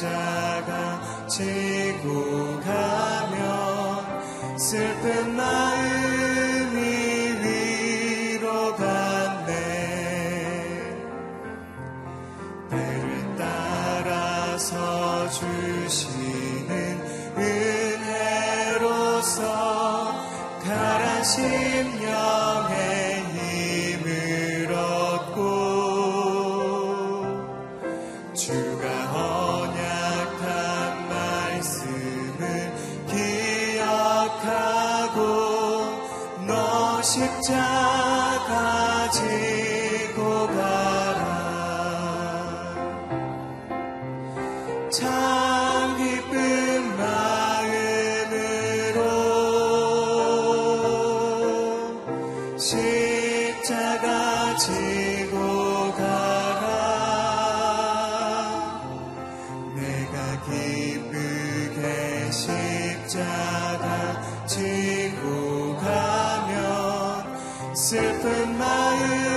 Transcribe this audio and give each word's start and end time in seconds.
십자가 0.00 1.28
지고 1.28 2.58
가면 2.60 4.58
슬픈 4.58 5.36
마음이 5.36 6.80
위로받네 8.38 9.52
때를 12.70 13.36
따라서 13.36 15.28
주시는 15.28 16.70
은혜로서 17.36 19.42
가라심 20.64 21.99
sipping 67.80 68.58
my 68.58 69.24
ear. 69.24 69.29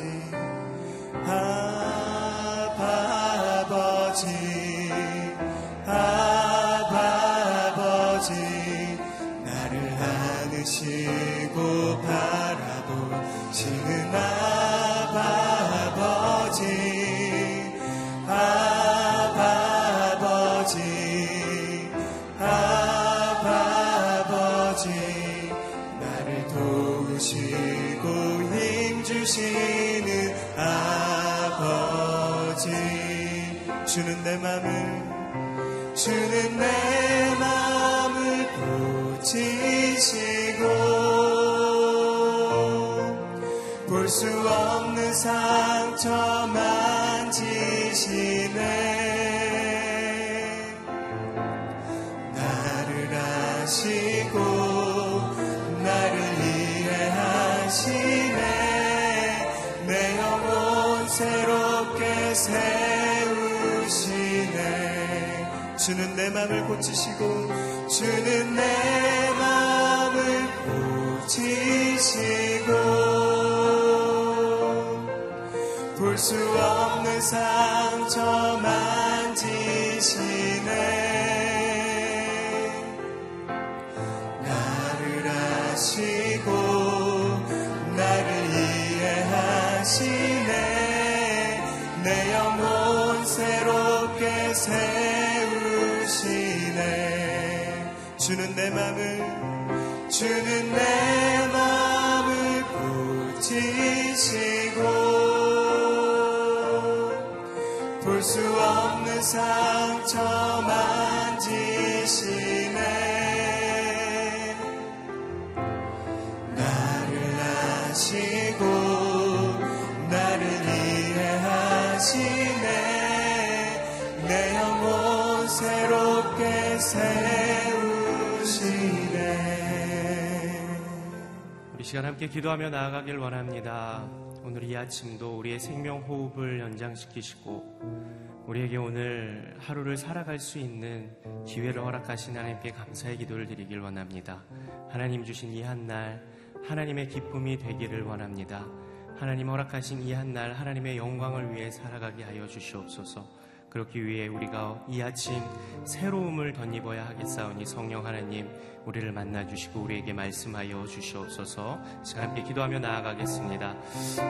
empty. 0.00 0.43
내 34.34 34.40
맘을 34.40 35.94
주는 35.94 36.58
내 36.58 37.34
맘을 37.38 38.48
고치시고 39.22 40.64
볼 43.86 44.08
수 44.08 44.26
없는 44.26 45.14
사랑 45.14 45.63
주는 66.04 66.16
내 66.16 66.28
맘을 66.28 66.66
고치시고 66.66 67.48
주는 67.88 68.54
내 68.54 69.30
맘을 69.38 70.20
고치시고 71.24 72.72
볼 75.96 76.18
수 76.18 76.34
없는 76.36 77.20
상처 77.22 78.58
만지시네. 78.62 79.84
내 98.64 98.70
맘을 98.70 100.08
주는 100.08 100.72
내 100.72 101.46
맘을 101.52 102.64
붙이시고 103.42 104.80
볼 108.02 108.22
수 108.22 108.40
없는 108.40 109.20
상처만 109.20 110.93
이 131.94 131.96
시간 131.96 132.06
함께 132.06 132.26
기도하며 132.26 132.70
나아가길 132.70 133.18
원합니다. 133.18 134.04
오늘 134.42 134.64
이 134.64 134.76
아침도 134.76 135.38
우리의 135.38 135.60
생명 135.60 135.98
호흡을 136.00 136.58
연장시키시고 136.58 138.42
우리에게 138.48 138.78
오늘 138.78 139.54
하루를 139.60 139.96
살아갈 139.96 140.40
수 140.40 140.58
있는 140.58 141.08
기회를 141.46 141.80
허락하신 141.84 142.36
하나님께 142.36 142.72
감사의 142.72 143.18
기도를 143.18 143.46
드리길 143.46 143.78
원합니다. 143.78 144.42
하나님 144.90 145.22
주신 145.22 145.52
이 145.52 145.62
한 145.62 145.86
날 145.86 146.20
하나님의 146.66 147.10
기쁨이 147.10 147.58
되기를 147.58 148.02
원합니다. 148.02 148.66
하나님 149.16 149.48
허락하신 149.50 150.02
이 150.02 150.14
한 150.14 150.32
날 150.32 150.52
하나님의 150.52 150.96
영광을 150.96 151.54
위해 151.54 151.70
살아가게 151.70 152.24
하여 152.24 152.48
주시옵소서. 152.48 153.24
그렇기 153.74 154.06
위해 154.06 154.28
우리가 154.28 154.84
이 154.88 155.02
아침 155.02 155.34
새로움을 155.84 156.52
덧입어야 156.52 157.06
하겠사오니 157.06 157.66
성령 157.66 158.06
하나님 158.06 158.48
우리를 158.86 159.10
만나 159.10 159.44
주시고 159.48 159.80
우리에게 159.80 160.12
말씀하여 160.12 160.86
주시옵소서. 160.86 161.80
지금 162.04 162.22
함께 162.22 162.44
기도하며 162.44 162.78
나아가겠습니다. 162.78 163.74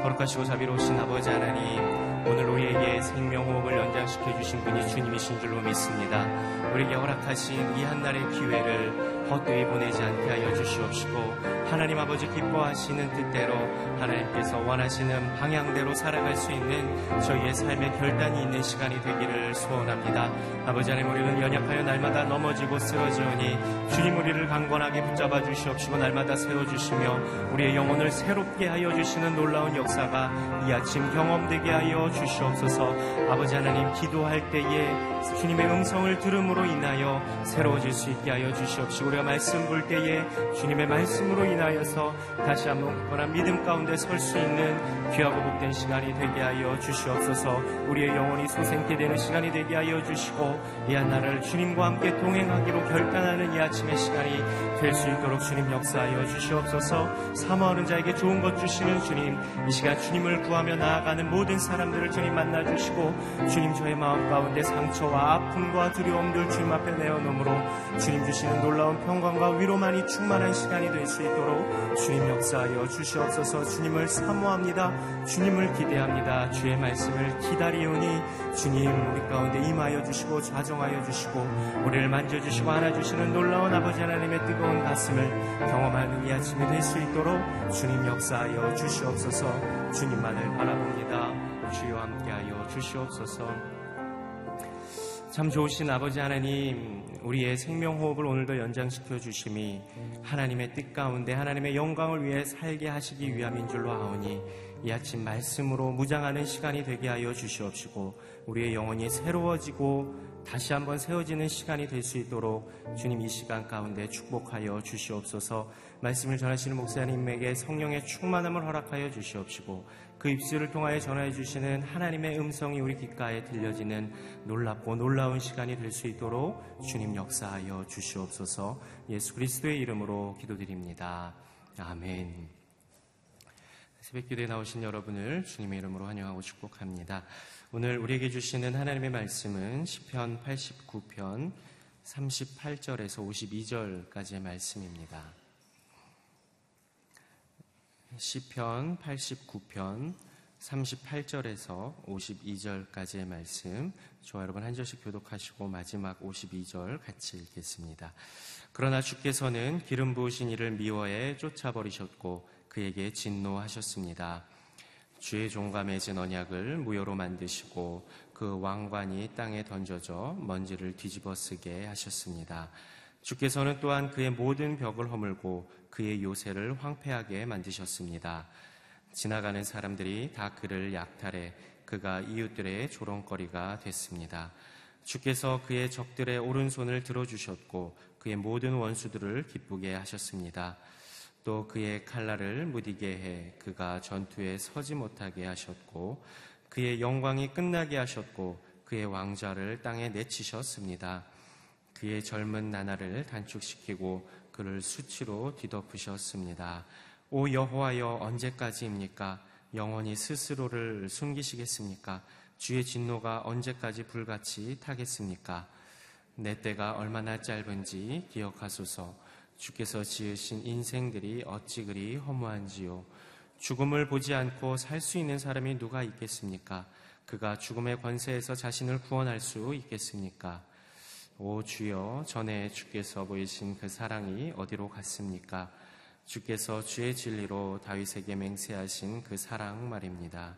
거룩하시고 0.02 0.44
자비로우신 0.44 0.99
아버지 0.99 1.29
하나님 1.29 1.79
오늘 2.26 2.46
우리에게 2.46 3.02
생명호흡을 3.02 3.76
연장시켜 3.76 4.35
주신 4.38 4.64
분이 4.64 4.88
주님이신 4.88 5.38
줄로 5.41 5.61
믿습니다. 5.61 6.25
우리에게 6.73 6.94
허락하신 6.94 7.76
이 7.76 7.82
한날의 7.82 8.23
기회를 8.31 9.31
헛되이 9.31 9.67
보내지 9.67 10.02
않게 10.02 10.26
하여 10.26 10.55
주시옵시고 10.55 11.54
하나님 11.67 11.99
아버지 11.99 12.29
기뻐하시는 12.29 13.13
뜻대로 13.15 13.55
하나님께서 13.99 14.59
원하시는 14.59 15.37
방향대로 15.37 15.95
살아갈 15.95 16.37
수 16.37 16.53
있는 16.53 17.21
저희의 17.21 17.55
삶의 17.55 17.99
결단이 17.99 18.43
있는 18.43 18.63
시간이 18.63 19.01
되기를 19.03 19.55
소원합니다. 19.55 20.31
아버지 20.67 20.91
하나님 20.91 21.11
우리는 21.11 21.41
연약하여 21.41 21.83
날마다 21.83 22.25
넘어지고 22.25 22.79
쓰러지오니 22.79 23.59
주님 23.91 24.19
우리를 24.19 24.47
강건하게 24.47 25.03
붙잡아 25.05 25.43
주시옵시고 25.43 25.97
날마다 25.97 26.37
세워주시며 26.37 27.53
우리의 27.53 27.77
영혼을 27.77 28.11
새롭게 28.11 28.69
하여 28.69 28.95
주시는 28.95 29.35
놀라운 29.35 29.75
역사가 29.75 30.65
이 30.69 30.73
아침 30.73 31.11
경험되게 31.13 31.71
하여 31.71 32.11
주시옵소서 32.11 32.95
아버지 33.31 33.55
하나님 33.55 33.93
기도할 33.95 34.51
때에 34.51 35.14
주님의 35.41 35.67
음성을 35.67 36.19
들음으로 36.19 36.65
인하여 36.65 37.21
새로워질 37.44 37.93
수 37.93 38.11
있게 38.11 38.31
하여 38.31 38.53
주시옵시고 38.53 39.09
우리가 39.09 39.23
말씀 39.23 39.67
볼 39.67 39.87
때에 39.87 40.25
주님의 40.55 40.87
말씀으로 40.87 41.44
인하여서 41.44 42.12
다시 42.44 42.69
한번 42.69 42.94
굳건한 42.94 43.32
믿음 43.32 43.65
가운데 43.65 43.97
설 43.97 44.19
수 44.19 44.38
있는 44.38 44.76
귀하고 45.12 45.41
복된 45.43 45.73
시간이 45.73 46.15
되게 46.15 46.41
하여 46.41 46.79
주시옵소서. 46.79 47.59
우리의 47.88 48.09
영혼이 48.09 48.49
소생케 48.49 48.97
되는 48.97 49.17
시간이 49.17 49.53
되게 49.53 49.75
하여 49.75 50.03
주시고 50.03 50.61
이한 50.88 51.09
날을 51.11 51.43
주님과 51.43 51.85
함께 51.87 52.17
동행하기로 52.19 52.85
결단하는 52.85 53.55
이 53.55 53.61
아침의 53.61 53.97
시간이 53.97 54.43
될 54.81 54.94
수 54.94 55.09
있도록 55.09 55.41
주님 55.41 55.70
역사하여 55.73 56.25
주시옵소서. 56.27 57.35
사모하는 57.35 57.85
자에게 57.87 58.15
좋은 58.15 58.41
것 58.41 58.56
주시는 58.59 59.00
주님 59.03 59.37
이 59.69 59.73
시간 59.73 59.99
주님을 59.99 60.43
구하며 60.43 60.77
나아가는 60.77 61.29
모든 61.31 61.59
사람들을 61.59 62.11
주님 62.12 62.35
만나 62.35 62.65
주시고 62.65 63.15
주님 63.50 63.75
저의 63.75 63.94
마음 63.97 64.29
가운데 64.31 64.62
상처와 64.62 65.14
아픔과 65.17 65.93
두려움들 65.93 66.49
주님 66.51 66.73
앞에 66.73 66.93
내어놓으므로 66.93 67.51
주님 67.99 68.25
주시는 68.25 68.63
놀라운 68.63 68.99
평강과 69.05 69.51
위로만이 69.51 70.07
충만한 70.07 70.53
시간이 70.53 70.91
될 70.93 71.07
수 71.07 71.23
있도록 71.23 71.97
주님 71.97 72.29
역사하여 72.31 72.89
주시옵소서. 72.89 73.65
주님을 73.65 74.09
사모합니다. 74.09 75.25
주님을 75.27 75.73
기대합니다. 75.75 76.51
주의 76.51 76.77
말씀을 76.77 77.39
기다리오니 77.39 78.23
주님 78.57 78.91
우리 79.13 79.21
가운데 79.29 79.61
임하여 79.69 80.03
주시고 80.05 80.41
좌정하여 80.43 81.03
주시고 81.05 81.47
우리를 81.87 82.09
만져주시고 82.09 82.71
안아주시는 82.71 83.33
놀라운 83.33 83.73
아버지 83.75 84.01
하나님의 84.01 84.47
뜨거운 84.47 84.83
가슴을 84.83 85.29
경험하는 85.61 86.27
이 86.27 86.33
아침이 86.33 86.67
될 86.69 86.83
수 86.83 86.99
있도록 86.99 87.39
주님 87.73 88.07
역사하여 88.07 88.75
주시옵소서. 88.75 89.47
주님만을 89.93 90.57
바라봅니다. 90.57 91.55
주여 91.71 91.97
함께하여 91.99 92.67
주시옵소서 92.69 93.74
참 95.35 95.51
좋으신 95.51 95.91
아버지 95.91 96.21
하나님, 96.21 97.05
우리의 97.25 97.57
생명 97.57 98.01
호흡을 98.01 98.25
오늘도 98.25 98.57
연장시켜 98.57 99.19
주심이 99.19 99.81
하나님의 100.23 100.75
뜻 100.75 100.93
가운데 100.93 101.33
하나님의 101.33 101.75
영광을 101.75 102.25
위해 102.25 102.45
살게 102.45 102.87
하시기 102.87 103.37
위함인 103.37 103.67
줄로 103.67 103.91
아오니 103.91 104.41
이 104.85 104.93
아침 104.93 105.25
말씀으로 105.25 105.91
무장하는 105.91 106.47
시간이 106.47 106.85
되게 106.85 107.09
하여 107.09 107.33
주시옵시고 107.33 108.15
우리의 108.47 108.75
영혼이 108.75 109.11
새로워지고 109.11 110.15
다시 110.46 110.73
한번 110.73 110.99
세워지는 110.99 111.49
시간이 111.49 111.88
될 111.88 112.02
수 112.02 112.19
있도록 112.19 112.70
주님 112.99 113.20
이 113.23 113.29
시간 113.29 113.67
가운데 113.67 114.08
축복하여 114.08 114.82
주시옵소서 114.82 115.73
말씀을 116.02 116.37
전하시는 116.37 116.76
목사님에게 116.76 117.55
성령의 117.55 118.06
충만함을 118.06 118.64
허락하여 118.67 119.11
주시옵시고 119.11 119.88
그 120.19 120.29
입술을 120.29 120.70
통하여 120.70 121.00
전하여 121.00 121.32
주시는 121.32 121.82
하나님의 121.82 122.38
음성이 122.38 122.81
우리 122.81 122.96
귓가에 122.96 123.44
들려지는 123.44 124.12
놀랍고 124.44 124.96
놀라운 124.96 125.38
시간이 125.38 125.79
될 125.79 125.91
수 125.91 126.06
있도록 126.08 126.62
주님 126.87 127.17
역사하여 127.17 127.87
주시옵소서 127.88 128.81
예수 129.08 129.35
그리스도의 129.35 129.79
이름으로 129.81 130.37
기도드립니다. 130.41 131.35
아멘. 131.79 132.49
새벽 134.01 134.29
기도에 134.29 134.46
나오신 134.46 134.82
여러분을 134.82 135.44
주님의 135.44 135.79
이름으로 135.79 136.05
환영하고 136.06 136.43
축복합니다. 136.43 137.24
오늘 137.77 137.99
우리에게 137.99 138.31
주시는 138.31 138.77
하나님의 138.77 139.11
말씀은 139.11 139.85
시편 139.85 140.45
89편 140.45 141.51
38절에서 142.05 144.13
52절까지의 144.13 144.41
말씀입니다. 144.41 145.25
시편 148.17 148.99
89편 148.99 150.15
38절에서 150.61 152.05
52절까지의 152.05 153.27
말씀 153.27 153.93
저와 154.23 154.45
여러분 154.45 154.63
한 154.63 154.73
절씩 154.73 155.03
교독하시고 155.03 155.67
마지막 155.67 156.21
52절 156.21 157.05
같이 157.05 157.39
읽겠습니다. 157.39 158.13
그러나 158.73 159.01
주께서는 159.01 159.85
기름 159.85 160.15
부으신 160.15 160.49
이를 160.49 160.71
미워해 160.71 161.37
쫓아버리셨고 161.39 162.49
그에게 162.69 163.13
진노하셨습니다. 163.13 164.54
주의 165.19 165.49
종과 165.49 165.85
맺은 165.85 166.19
언약을 166.19 166.79
무효로 166.79 167.15
만드시고 167.15 168.09
그 168.33 168.61
왕관이 168.61 169.31
땅에 169.35 169.65
던져져 169.65 170.37
먼지를 170.39 170.97
뒤집어 170.97 171.35
쓰게 171.35 171.87
하셨습니다. 171.87 172.71
주께서는 173.23 173.81
또한 173.81 174.11
그의 174.11 174.31
모든 174.31 174.77
벽을 174.77 175.11
허물고 175.11 175.71
그의 175.89 176.23
요새를 176.23 176.75
황폐하게 176.83 177.47
만드셨습니다. 177.47 178.47
지나가는 179.15 179.63
사람들이 179.65 180.33
다 180.35 180.55
그를 180.55 180.93
약탈해 180.93 181.55
그가 181.85 182.21
이웃들의 182.21 182.91
조롱거리가 182.91 183.79
됐습니다. 183.81 184.53
주께서 185.05 185.61
그의 185.67 185.91
적들의 185.91 186.39
오른손을 186.39 187.03
들어주셨고 187.03 187.97
그의 188.19 188.37
모든 188.37 188.75
원수들을 188.75 189.47
기쁘게 189.47 189.94
하셨습니다. 189.94 190.77
또 191.44 191.69
그의 191.69 192.06
칼날을 192.06 192.65
무디게 192.67 193.06
해 193.06 193.53
그가 193.58 194.01
전투에 194.01 194.56
서지 194.56 194.94
못하게 194.94 195.44
하셨고 195.44 196.24
그의 196.70 197.03
영광이 197.03 197.53
끝나게 197.53 197.98
하셨고 197.98 198.58
그의 198.86 199.05
왕좌를 199.05 199.82
땅에 199.82 200.08
내치셨습니다. 200.08 201.24
그의 201.93 202.24
젊은 202.24 202.70
나날을 202.70 203.27
단축시키고 203.27 204.29
그를 204.53 204.81
수치로 204.81 205.55
뒤덮으셨습니다. 205.56 206.86
오 207.31 207.51
여호와여 207.51 208.19
언제까지입니까? 208.22 209.44
영원히 209.74 210.17
스스로를 210.17 211.08
숨기시겠습니까? 211.08 212.22
주의 212.56 212.84
진노가 212.84 213.43
언제까지 213.44 214.05
불같이 214.05 214.79
타겠습니까? 214.81 215.69
내 216.36 216.60
때가 216.60 216.93
얼마나 216.93 217.41
짧은지 217.41 218.29
기억하소서. 218.31 219.24
주께서 219.56 220.03
지으신 220.05 220.67
인생들이 220.67 221.44
어찌 221.46 221.84
그리 221.84 222.17
허무한지요. 222.17 223.05
죽음을 223.58 224.08
보지 224.08 224.34
않고 224.34 224.77
살 224.77 225.01
수 225.01 225.19
있는 225.19 225.39
사람이 225.39 225.79
누가 225.79 226.03
있겠습니까? 226.03 226.87
그가 227.27 227.58
죽음의 227.58 228.03
권세에서 228.03 228.55
자신을 228.55 229.01
구원할 229.03 229.41
수 229.41 229.75
있겠습니까? 229.75 230.63
오 231.39 231.63
주여 231.63 232.25
전에 232.27 232.70
주께서 232.70 233.25
보이신 233.25 233.79
그 233.79 233.89
사랑이 233.89 234.53
어디로 234.56 234.89
갔습니까? 234.89 235.70
주께서 236.27 236.82
주의 236.82 237.15
진리로 237.15 237.81
다윗에게 237.84 238.34
맹세하신 238.37 239.25
그 239.25 239.37
사랑 239.37 239.89
말입니다. 239.89 240.56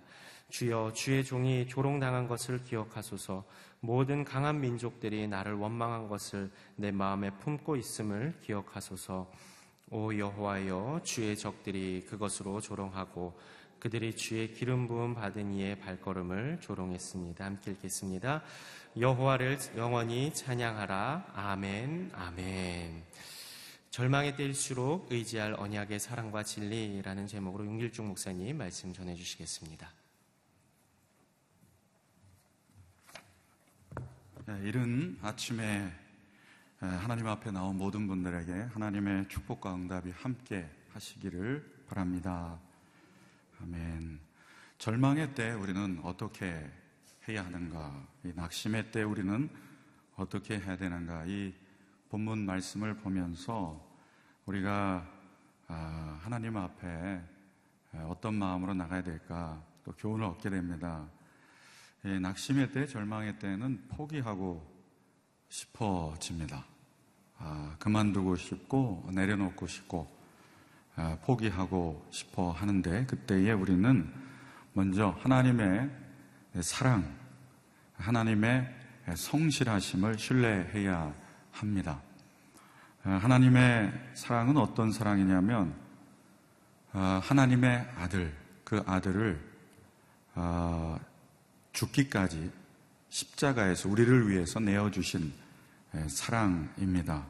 주여 0.48 0.92
주의 0.94 1.24
종이 1.24 1.66
조롱당한 1.66 2.28
것을 2.28 2.62
기억하소서 2.62 3.44
모든 3.86 4.24
강한 4.24 4.60
민족들이 4.60 5.28
나를 5.28 5.54
원망한 5.54 6.08
것을 6.08 6.50
내 6.74 6.90
마음에 6.90 7.30
품고 7.30 7.76
있음을 7.76 8.36
기억하소서 8.42 9.30
오 9.90 10.12
여호와여 10.12 11.02
주의 11.04 11.36
적들이 11.36 12.04
그것으로 12.08 12.60
조롱하고 12.60 13.38
그들이 13.78 14.16
주의 14.16 14.52
기름 14.52 14.88
부음 14.88 15.14
받은 15.14 15.52
이의 15.54 15.78
발걸음을 15.78 16.58
조롱했습니다. 16.62 17.44
함께 17.44 17.70
읽겠습니다. 17.70 18.42
여호와를 18.98 19.56
영원히 19.76 20.34
찬양하라. 20.34 21.32
아멘. 21.36 22.10
아멘. 22.12 23.04
절망의 23.90 24.34
때일수록 24.34 25.12
의지할 25.12 25.54
언약의 25.56 26.00
사랑과 26.00 26.42
진리라는 26.42 27.28
제목으로 27.28 27.64
윤길중 27.64 28.08
목사님 28.08 28.58
말씀 28.58 28.92
전해 28.92 29.14
주시겠습니다. 29.14 30.05
이른 34.62 35.18
아침에 35.22 35.92
하나님 36.78 37.26
앞에 37.26 37.50
나온 37.50 37.76
모든 37.76 38.06
분들에게 38.06 38.52
하나님의 38.52 39.26
축복과 39.28 39.74
응답이 39.74 40.12
함께 40.12 40.70
하시기를 40.92 41.84
바랍니다. 41.88 42.56
아멘. 43.60 44.20
절망의 44.78 45.34
때 45.34 45.50
우리는 45.50 45.98
어떻게 46.04 46.64
해야 47.26 47.44
하는가? 47.44 48.06
이 48.22 48.32
낙심의 48.36 48.92
때 48.92 49.02
우리는 49.02 49.50
어떻게 50.14 50.60
해야 50.60 50.76
되는가? 50.76 51.24
이 51.26 51.52
본문 52.08 52.46
말씀을 52.46 52.94
보면서 52.98 53.84
우리가 54.44 55.04
아, 55.66 56.20
하나님 56.22 56.56
앞에 56.56 57.20
어떤 58.06 58.36
마음으로 58.36 58.74
나가야 58.74 59.02
될까? 59.02 59.60
또 59.84 59.90
교훈을 59.90 60.24
얻게 60.24 60.50
됩니다. 60.50 61.08
낙심의 62.08 62.72
때, 62.72 62.86
절망의 62.86 63.38
때는 63.38 63.84
포기하고 63.88 64.64
싶어집니다. 65.48 66.64
아, 67.38 67.76
그만두고 67.78 68.36
싶고, 68.36 69.08
내려놓고 69.12 69.66
싶고, 69.66 70.08
아, 70.94 71.18
포기하고 71.24 72.06
싶어 72.10 72.52
하는데, 72.52 73.06
그때에 73.06 73.52
우리는 73.52 74.12
먼저 74.72 75.16
하나님의 75.20 75.90
사랑, 76.60 77.14
하나님의 77.94 78.74
성실하심을 79.14 80.18
신뢰해야 80.18 81.14
합니다. 81.52 82.00
아, 83.04 83.10
하나님의 83.10 83.92
사랑은 84.14 84.56
어떤 84.56 84.92
사랑이냐면, 84.92 85.74
아, 86.92 87.20
하나님의 87.22 87.90
아들, 87.96 88.34
그 88.64 88.82
아들을 88.86 89.56
아, 90.38 90.98
죽기까지 91.76 92.50
십자가에서 93.10 93.90
우리를 93.90 94.30
위해서 94.30 94.58
내어주신 94.58 95.32
사랑입니다. 96.08 97.26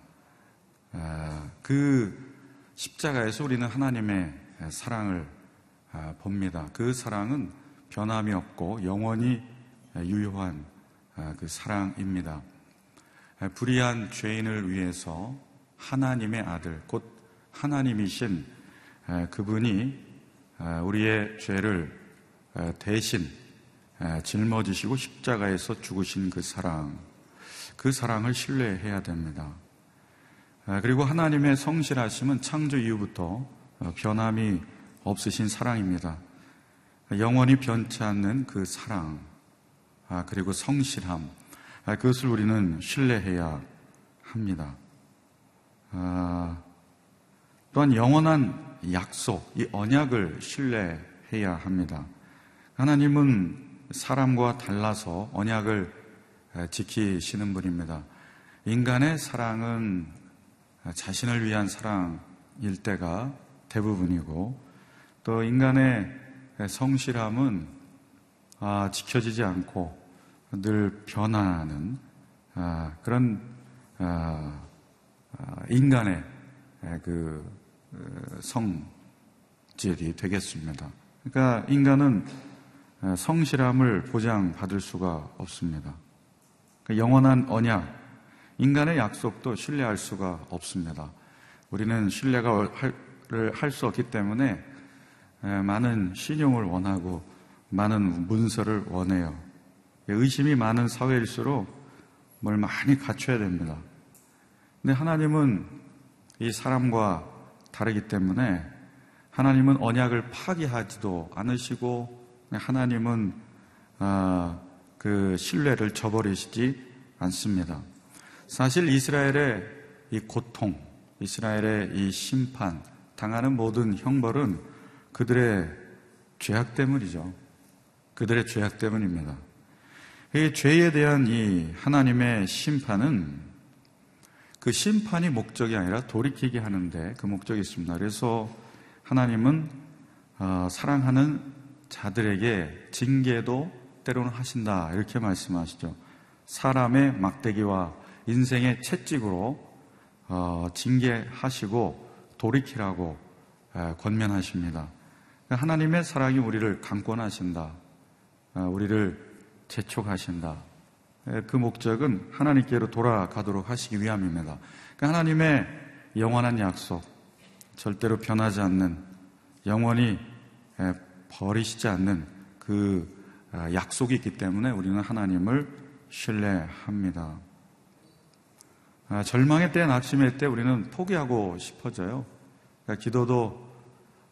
그 1.63 2.17
십자가에서 2.77 3.43
우리는 3.45 3.67
하나님의 3.67 4.33
사랑을 4.71 5.27
봅니다. 6.21 6.69
그 6.73 6.93
사랑은 6.93 7.51
변함이 7.91 8.33
없고 8.33 8.85
영원히 8.85 9.43
유효한 9.97 10.65
그 11.39 11.49
사랑입니다. 11.49 12.41
불의한 13.55 14.13
죄인을 14.13 14.71
위해서 14.71 15.37
하나님의 15.77 16.41
아들, 16.43 16.81
곧 16.87 17.03
하나님이신 17.51 18.47
그분이 19.31 20.07
우리의 20.85 21.39
죄를 21.41 21.99
대신 22.79 23.29
짊어지시고 24.23 24.97
십자가에서 24.97 25.81
죽으신 25.81 26.31
그 26.31 26.43
사랑, 26.43 26.99
그 27.77 27.93
사랑을 27.93 28.35
신뢰해야 28.35 29.03
됩니다. 29.03 29.53
그리고 30.83 31.05
하나님의 31.05 31.57
성실하심은 31.57 32.41
창조 32.41 32.77
이후부터 32.77 33.47
어, 33.79 33.93
변함이 33.95 34.61
없으신 35.05 35.49
사랑입니다. 35.49 36.19
영원히 37.13 37.57
변치 37.57 38.03
않는 38.03 38.47
그 38.47 38.65
사랑, 38.65 39.21
아, 40.09 40.25
그리고 40.27 40.53
성실함, 40.53 41.29
아, 41.85 41.97
그것을 41.97 42.29
우리는 42.29 42.81
신뢰해야 42.81 43.63
합니다. 44.23 44.75
아, 45.93 46.61
또한 47.73 47.95
영원한 47.95 48.79
약속, 48.93 49.53
이 49.55 49.67
언약을 49.71 50.41
신뢰해야 50.41 51.55
합니다. 51.55 52.05
하나님은 52.75 53.66
사람과 53.91 54.59
달라서 54.59 55.31
언약을 55.33 55.93
지키시는 56.71 57.55
분입니다. 57.55 58.03
인간의 58.65 59.19
사랑은 59.19 60.07
자신을 60.95 61.45
위한 61.45 61.69
사랑일 61.69 62.77
때가 62.83 63.33
대부분이고 63.69 64.61
또 65.25 65.43
인간의 65.43 66.11
성실함은 66.69 67.69
아, 68.59 68.91
지켜지지 68.91 69.43
않고 69.43 69.97
늘 70.53 71.03
변화하는 71.05 71.99
아, 72.55 72.93
그런 73.03 73.41
아, 73.99 74.61
인간의 75.69 76.25
그 77.03 77.45
어, 77.93 77.99
성질이 78.41 80.17
되겠습니다. 80.17 80.91
그러니까 81.25 81.67
인간은 81.69 82.25
성실함을 83.15 84.05
보장받을 84.05 84.81
수가 84.81 85.29
없습니다. 85.39 85.95
그 86.83 86.97
영원한 86.97 87.47
언약, 87.49 87.85
인간의 88.59 88.97
약속도 88.97 89.55
신뢰할 89.55 89.97
수가 89.97 90.47
없습니다. 90.51 91.13
우리는 91.71 92.09
신뢰가 92.09 92.71
할수 93.53 93.87
없기 93.87 94.05
때문에 94.05 94.65
많은 95.41 96.15
신용을 96.15 96.65
원하고 96.65 97.23
많은 97.69 98.27
문서를 98.27 98.85
원해요. 98.89 99.39
의심이 100.09 100.55
많은 100.55 100.89
사회일수록 100.89 101.67
뭘 102.41 102.57
많이 102.57 102.99
갖춰야 102.99 103.39
됩니다. 103.39 103.77
근데 104.81 104.95
하나님은 104.95 105.67
이 106.39 106.53
사람과 106.53 107.25
다르기 107.73 108.09
때문에 108.09 108.65
하나님은 109.33 109.79
언약을 109.83 110.31
파기하지도 110.31 111.31
않으시고 111.35 112.16
하나님은 112.51 113.35
아, 113.99 114.61
그 114.99 115.37
신뢰를 115.37 115.93
저버리시지 115.93 116.81
않습니다. 117.19 117.83
사실 118.47 118.89
이스라엘의 118.89 119.65
이 120.11 120.21
고통, 120.21 120.79
이스라엘의 121.21 121.97
이 121.97 122.11
심판, 122.11 122.83
당하는 123.17 123.57
모든 123.57 123.97
형벌은 123.97 124.61
그들의 125.13 125.69
죄악 126.39 126.75
때문이죠. 126.75 127.33
그들의 128.15 128.47
죄악 128.47 128.79
때문입니다. 128.79 129.37
이 130.35 130.53
죄에 130.53 130.93
대한 130.93 131.27
이 131.27 131.73
하나님의 131.77 132.47
심판은 132.47 133.41
그 134.61 134.73
심판이 134.73 135.31
목적이 135.31 135.77
아니라 135.77 136.07
돌이키게 136.07 136.59
하는데 136.59 137.15
그 137.19 137.27
목적이 137.27 137.61
있습니다. 137.61 137.97
그래서 137.97 138.55
하나님은 139.05 139.71
어, 140.39 140.69
사랑하는 140.71 141.41
자들에게 141.89 142.89
징계도 142.91 143.71
때로는 144.05 144.31
하신다. 144.31 144.93
이렇게 144.93 145.19
말씀하시죠. 145.19 145.95
사람의 146.47 147.19
막대기와 147.19 147.93
인생의 148.27 148.83
채찍으로 148.83 149.67
어, 150.29 150.67
징계하시고 150.75 152.07
돌이키라고 152.39 153.17
에, 153.77 153.95
권면하십니다. 153.99 154.89
하나님의 155.49 156.05
사랑이 156.05 156.39
우리를 156.39 156.81
강권하신다. 156.81 157.73
어, 158.55 158.61
우리를 158.61 159.37
재촉하신다. 159.69 160.57
에, 161.29 161.41
그 161.43 161.57
목적은 161.57 162.29
하나님께로 162.33 162.91
돌아가도록 162.91 163.71
하시기 163.71 164.01
위함입니다. 164.01 164.59
그러니까 164.97 165.19
하나님의 165.19 165.67
영원한 166.17 166.59
약속, 166.59 167.03
절대로 167.77 168.19
변하지 168.19 168.61
않는 168.61 169.05
영원히 169.67 170.19
버리시지 171.29 171.89
않는 171.89 172.27
그 172.59 173.15
아, 173.53 173.73
약속이 173.73 174.15
있기 174.17 174.33
때문에 174.37 174.71
우리는 174.71 174.99
하나님을 175.01 175.69
신뢰합니다. 176.11 177.39
아, 179.09 179.23
절망의 179.23 179.73
때, 179.73 179.87
낙심의 179.87 180.37
때 180.39 180.47
우리는 180.47 180.91
포기하고 180.91 181.57
싶어져요. 181.59 182.27
그러니까 182.85 183.03
기도도 183.03 183.67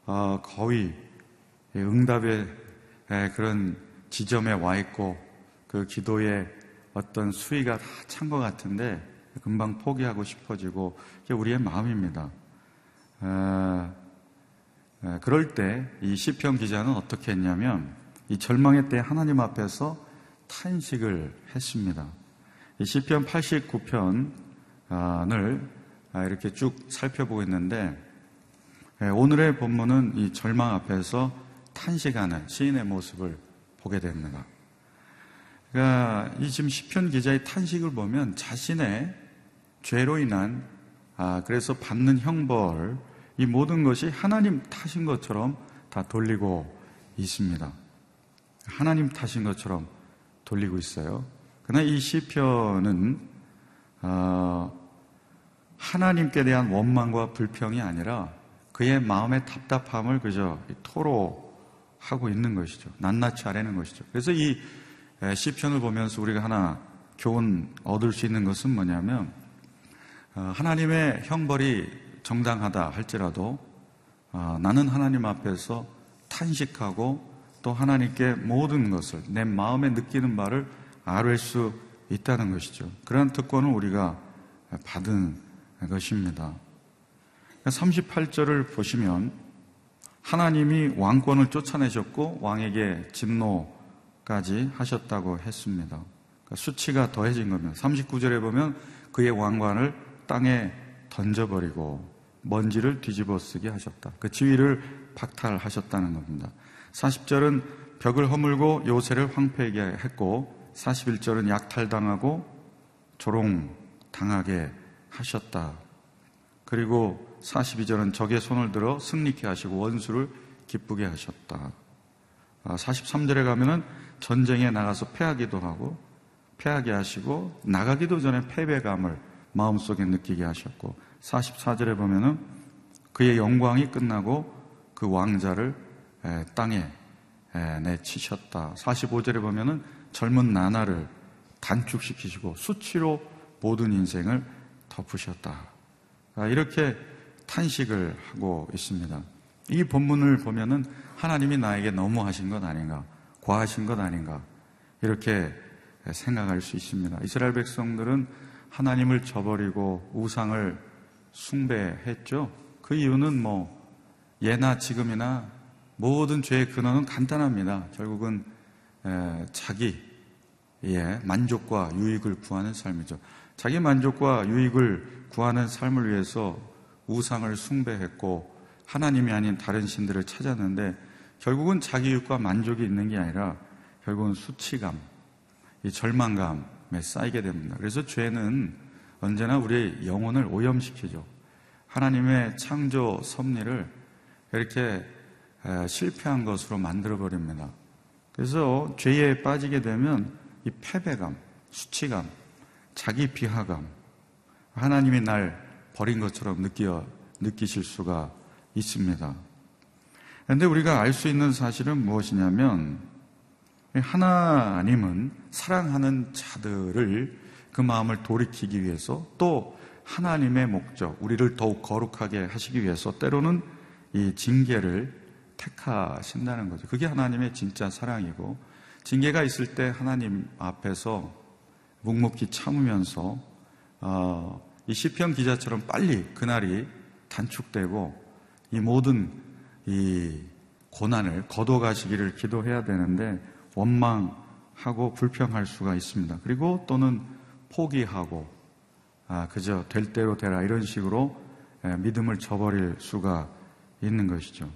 어, 0.07 0.41
거의 0.43 0.95
응답의 1.77 2.47
그런 3.35 3.77
지점에 4.11 4.53
와 4.53 4.77
있고 4.77 5.17
그 5.67 5.87
기도의 5.87 6.47
어떤 6.93 7.33
수위가 7.33 7.79
다 7.79 7.85
찬 8.07 8.29
것 8.31 8.39
같은데 8.39 9.03
금방 9.43 9.79
포기하고 9.79 10.23
싶어지고 10.23 10.97
이게 11.25 11.35
우리의 11.35 11.59
마음입니다. 11.59 12.31
아, 15.05 15.19
그럴 15.21 15.55
때 15.55 15.87
이 16.01 16.17
시편 16.17 16.57
기자는 16.57 16.95
어떻게 16.95 17.33
했냐면 17.33 17.95
이 18.31 18.39
절망의 18.39 18.89
때 18.89 18.99
하나님 18.99 19.41
앞에서 19.41 20.03
탄식을 20.47 21.35
했습니다. 21.55 22.09
이 22.79 22.87
시편 22.87 23.27
89편을 23.27 25.69
이렇게 26.27 26.55
쭉 26.55 26.75
살펴보고 26.89 27.43
있는데 27.43 28.03
오늘의 29.01 29.59
본문은 29.59 30.17
이 30.17 30.33
절망 30.33 30.73
앞에서 30.75 31.31
탄식하는 31.75 32.49
시인의 32.49 32.85
모습을 32.85 33.37
보게 33.79 34.01
됩니다. 34.01 34.47
그러니까 35.71 36.33
이 36.39 36.51
지금 36.51 36.71
시편 36.71 37.11
기자의 37.11 37.45
탄식을 37.45 37.93
보면 37.93 38.37
자신의 38.37 39.15
죄로 39.83 40.17
인한 40.19 40.67
아, 41.17 41.43
그래서 41.47 41.75
받는 41.75 42.19
형벌, 42.21 42.99
이 43.37 43.47
모든 43.47 43.83
것이 43.83 44.09
하나님 44.11 44.62
탓인 44.62 45.05
것처럼 45.05 45.57
다 45.91 46.03
돌리고 46.03 46.73
있습니다. 47.17 47.73
하나님 48.67 49.09
탓인 49.09 49.45
것처럼 49.45 49.87
돌리고 50.45 50.79
있어요. 50.79 51.25
그러나 51.64 51.83
이 51.83 51.99
시편은 51.99 53.21
어, 54.03 54.85
하나님께 55.79 56.45
대한 56.45 56.71
원망과 56.71 57.33
불평이 57.33 57.81
아니라 57.81 58.33
그의 58.73 59.00
마음의 59.00 59.47
답답함을 59.47 60.21
그저 60.21 60.59
토로하고 60.83 62.29
있는 62.29 62.55
것이죠. 62.55 62.91
낱낱이 62.99 63.49
아래는 63.49 63.76
것이죠. 63.76 64.05
그래서 64.12 64.33
이 64.33 64.61
시편을 65.35 65.81
보면서 65.81 66.21
우리가 66.21 66.43
하나 66.43 66.81
교훈 67.19 67.73
얻을 67.85 68.12
수 68.12 68.26
있는 68.26 68.45
것은 68.45 68.75
뭐냐면 68.75 69.33
어, 70.35 70.53
하나님의 70.55 71.23
형벌이 71.25 72.04
정당하다 72.25 72.90
할지라도 72.90 73.59
어, 74.33 74.59
나는 74.61 74.88
하나님 74.88 75.25
앞에서 75.25 75.87
탄식하고 76.28 77.33
또 77.62 77.73
하나님께 77.73 78.35
모든 78.35 78.90
것을 78.90 79.23
내 79.28 79.45
마음에 79.45 79.90
느끼는 79.90 80.35
바를 80.35 80.66
아뢰 81.04 81.37
수 81.37 81.73
있다는 82.11 82.50
것이죠. 82.50 82.90
그런 83.04 83.31
특권을 83.31 83.71
우리가 83.71 84.19
받은 84.85 85.40
것입니다. 85.88 86.54
38절을 87.64 88.75
보시면 88.75 89.33
하나님이 90.21 90.95
왕권을 90.97 91.49
쫓아내셨고 91.50 92.38
왕에게 92.40 93.09
진노까지 93.12 94.73
하셨다고 94.75 95.38
했습니다. 95.38 95.97
그러니까 95.97 96.57
수치가 96.57 97.12
더해진 97.12 97.50
겁니다. 97.50 97.73
39절에 97.75 98.40
보면 98.40 98.76
그의 99.12 99.31
왕관을 99.31 99.95
땅에 100.26 100.73
던져버리고 101.11 102.13
먼지를 102.45 103.01
뒤집어 103.01 103.39
쓰게 103.39 103.69
하셨다. 103.71 104.13
그 104.19 104.31
지위를 104.31 104.83
박탈하셨다는 105.15 106.15
겁니다. 106.15 106.51
40절은 106.93 107.63
벽을 107.99 108.31
허물고 108.31 108.85
요새를 108.87 109.37
황폐하게 109.37 109.81
했고 110.05 110.73
41절은 110.75 111.49
약탈당하고 111.49 112.47
조롱당하게 113.19 114.71
하셨다. 115.11 115.73
그리고 116.65 117.39
42절은 117.43 118.13
적의 118.13 118.41
손을 118.41 118.73
들어 118.73 118.99
승리케 118.99 119.47
하시고 119.47 119.77
원수를 119.77 120.29
기쁘게 120.67 121.05
하셨다. 121.07 121.73
43절에 122.65 123.38
아, 123.38 123.45
가면은 123.45 123.85
전쟁에 124.21 124.71
나가서 124.71 125.11
패하기도 125.12 125.61
하고 125.61 125.99
패하게 126.59 126.92
하시고 126.92 127.61
나가기도 127.64 128.21
전에 128.21 128.47
패배감을 128.49 129.18
마음속에 129.53 130.05
느끼게 130.05 130.45
하셨고 130.45 130.95
44절에 131.25 131.97
보면은 131.97 132.39
그의 133.13 133.39
영광이 133.39 133.91
끝나고 133.91 134.53
그 134.95 135.09
왕자를 135.09 135.75
땅에 136.55 136.87
내치셨다. 137.83 138.75
45절에 138.77 139.41
보면은 139.41 139.83
젊은 140.13 140.53
나날을 140.53 141.09
단축시키시고 141.61 142.57
수치로 142.57 143.21
모든 143.61 143.93
인생을 143.93 144.45
덮으셨다. 144.89 145.69
아, 146.37 146.47
이렇게 146.47 146.97
탄식을 147.47 148.17
하고 148.33 148.69
있습니다. 148.75 149.23
이 149.71 149.85
본문을 149.85 150.39
보면은 150.39 150.85
하나님이 151.17 151.57
나에게 151.57 151.91
너무하신 151.91 152.51
것 152.51 152.63
아닌가, 152.63 153.03
과하신 153.41 153.87
것 153.87 153.99
아닌가, 153.99 154.43
이렇게 155.01 155.53
생각할 156.13 156.61
수 156.61 156.77
있습니다. 156.77 157.19
이스라엘 157.23 157.55
백성들은 157.55 158.27
하나님을 158.69 159.23
저버리고 159.23 160.11
우상을 160.13 160.93
숭배했죠. 161.35 162.51
그 162.81 162.94
이유는 162.94 163.42
뭐 163.42 163.83
예나 164.40 164.79
지금이나 164.79 165.51
모든 165.97 166.42
죄의 166.42 166.70
근원은 166.70 167.05
간단합니다. 167.05 167.88
결국은 167.92 168.44
자기의 169.53 171.20
만족과 171.25 171.90
유익을 171.94 172.37
구하는 172.37 172.73
삶이죠. 172.73 173.18
자기 173.57 173.79
만족과 173.81 174.49
유익을 174.49 175.27
구하는 175.29 175.68
삶을 175.68 176.11
위해서 176.11 176.59
우상을 177.07 177.55
숭배했고 177.57 178.55
하나님이 178.87 179.33
아닌 179.33 179.59
다른 179.59 179.87
신들을 179.87 180.25
찾았는데 180.25 180.97
결국은 181.40 181.81
자기 181.81 182.12
유익과 182.12 182.38
만족이 182.38 182.83
있는 182.83 183.09
게 183.09 183.18
아니라 183.18 183.57
결국은 184.05 184.35
수치감, 184.35 184.99
이 185.83 185.90
절망감에 185.90 187.01
쌓이게 187.01 187.42
됩니다. 187.42 187.77
그래서 187.79 188.05
죄는 188.07 188.84
언제나 189.25 189.57
우리의 189.57 190.07
영혼을 190.07 190.47
오염시키죠. 190.47 191.25
하나님의 191.87 192.59
창조 192.59 193.21
섭리를 193.23 193.91
이렇게 194.53 195.05
실패한 195.89 196.45
것으로 196.45 196.77
만들어 196.77 197.17
버립니다. 197.17 197.71
그래서 198.33 198.95
죄에 198.99 199.43
빠지게 199.43 199.81
되면 199.81 200.31
이 200.65 200.71
패배감, 200.81 201.37
수치감, 201.71 202.29
자기 202.95 203.27
비하감, 203.29 203.87
하나님이 204.75 205.23
날 205.23 205.59
버린 205.95 206.21
것처럼 206.21 206.61
느껴, 206.61 207.07
느끼실 207.41 207.83
수가 207.83 208.31
있습니다. 208.75 209.35
그런데 210.45 210.67
우리가 210.67 211.01
알 211.01 211.13
수 211.13 211.29
있는 211.29 211.53
사실은 211.53 212.05
무엇이냐면, 212.05 212.99
하나님은 213.95 215.31
사랑하는 215.51 216.33
자들을 216.33 217.43
그 217.75 217.81
마음을 217.81 218.23
돌이키기 218.23 218.85
위해서 218.85 219.27
또 219.37 219.77
하나님의 220.05 220.69
목적, 220.69 221.19
우리를 221.21 221.57
더욱 221.57 221.83
거룩하게 221.83 222.45
하시기 222.45 222.83
위해서 222.85 223.19
때로는 223.19 223.63
이 224.13 224.33
징계를 224.37 225.13
택하신다는 225.57 226.71
거죠. 226.71 226.87
그게 226.87 227.07
하나님의 227.07 227.53
진짜 227.53 227.91
사랑이고, 227.91 228.57
징계가 229.03 229.43
있을 229.43 229.75
때 229.75 229.93
하나님 229.95 230.49
앞에서 230.57 231.35
묵묵히 232.03 232.51
참으면서, 232.51 233.39
어, 234.01 234.73
이 234.87 234.95
시편 234.95 235.35
기자처럼 235.35 235.83
빨리 235.89 236.25
그날이 236.33 236.87
단축되고, 237.29 238.15
이 238.71 238.79
모든 238.79 239.33
이 239.87 240.43
고난을 240.91 241.49
거둬가시기를 241.49 242.37
기도해야 242.37 242.85
되는데, 242.85 243.41
원망하고 243.75 245.15
불평할 245.15 245.67
수가 245.67 245.97
있습니다. 245.97 246.39
그리고 246.45 246.85
또는 246.87 247.34
포기하고 247.75 248.49
아, 249.27 249.49
그저 249.49 249.85
될 249.89 250.13
대로 250.13 250.37
되라 250.37 250.63
이런 250.63 250.83
식으로 250.83 251.37
믿음을 251.99 252.39
저버릴 252.39 252.97
수가 252.99 253.49
있는 254.03 254.27
것이죠. 254.27 254.71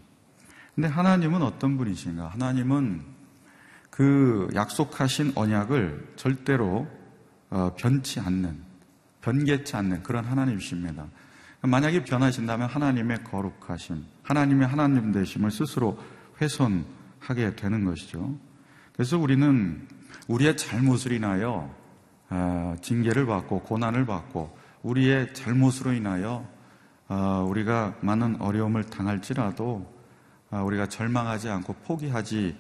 근데 0.75 0.89
하나님은 0.89 1.43
어떤 1.43 1.77
분이신가? 1.77 2.29
하나님은 2.29 3.03
그 3.91 4.49
약속하신 4.55 5.33
언약을 5.35 6.13
절대로 6.17 6.87
어, 7.51 7.75
변치 7.77 8.21
않는, 8.21 8.63
변개치 9.23 9.75
않는 9.75 10.03
그런 10.03 10.25
하나님이십니다. 10.25 11.07
만약에 11.63 12.05
변하신다면 12.05 12.69
하나님의 12.69 13.25
거룩하심, 13.25 14.05
하나님의 14.23 14.69
하나님 14.69 15.11
되심을 15.13 15.51
스스로 15.51 15.99
훼손하게 16.41 17.57
되는 17.57 17.85
것이죠. 17.85 18.39
그래서 18.93 19.19
우리는 19.19 19.89
우리의 20.29 20.57
잘못을 20.57 21.13
인하여 21.13 21.51
어, 21.51 21.78
징계를 22.81 23.27
받고 23.27 23.61
고난을 23.63 24.07
받고 24.07 24.57
우리의 24.83 25.35
잘못으로 25.35 25.93
인하여 25.93 26.47
어, 27.09 27.47
우리가 27.49 27.97
많은 28.01 28.41
어려움을 28.41 28.85
당할지라도 28.85 29.91
어, 30.51 30.63
우리가 30.63 30.87
절망하지 30.87 31.49
않고 31.49 31.75
포기하지 31.85 32.57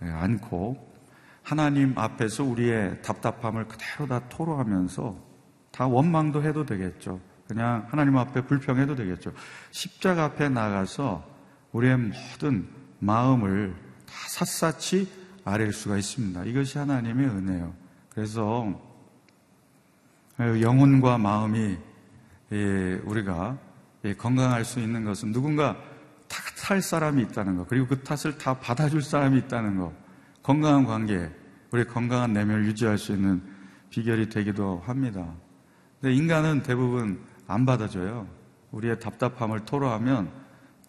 않고 0.00 0.92
하나님 1.42 1.96
앞에서 1.96 2.42
우리의 2.42 3.02
답답함을 3.02 3.68
그대로 3.68 4.06
다 4.08 4.28
토로하면서 4.28 5.16
다 5.70 5.86
원망도 5.86 6.42
해도 6.42 6.64
되겠죠. 6.64 7.20
그냥 7.46 7.86
하나님 7.90 8.16
앞에 8.16 8.46
불평해도 8.46 8.96
되겠죠. 8.96 9.32
십자가 9.70 10.24
앞에 10.24 10.48
나가서 10.48 11.24
우리의 11.72 11.96
모든 11.98 12.68
마음을 12.98 13.74
다 14.06 14.14
샅샅이 14.28 15.08
아랠 15.44 15.72
수가 15.72 15.98
있습니다. 15.98 16.44
이것이 16.44 16.78
하나님의 16.78 17.26
은혜요. 17.26 17.74
그래서 18.08 18.93
영혼과 20.38 21.18
마음이 21.18 21.76
우리가 23.04 23.58
건강할 24.18 24.64
수 24.64 24.80
있는 24.80 25.04
것은 25.04 25.32
누군가 25.32 25.76
탓할 26.28 26.82
사람이 26.82 27.22
있다는 27.22 27.56
것, 27.56 27.68
그리고 27.68 27.86
그 27.86 28.02
탓을 28.02 28.38
다 28.38 28.54
받아줄 28.58 29.02
사람이 29.02 29.38
있다는 29.40 29.78
것, 29.78 29.92
건강한 30.42 30.84
관계, 30.84 31.30
우리 31.70 31.84
건강한 31.84 32.32
내면을 32.32 32.66
유지할 32.66 32.98
수 32.98 33.12
있는 33.12 33.42
비결이 33.90 34.28
되기도 34.28 34.82
합니다. 34.84 35.32
근데 36.00 36.14
인간은 36.14 36.62
대부분 36.62 37.24
안 37.46 37.64
받아줘요. 37.64 38.26
우리의 38.72 38.98
답답함을 39.00 39.60
토로하면 39.60 40.30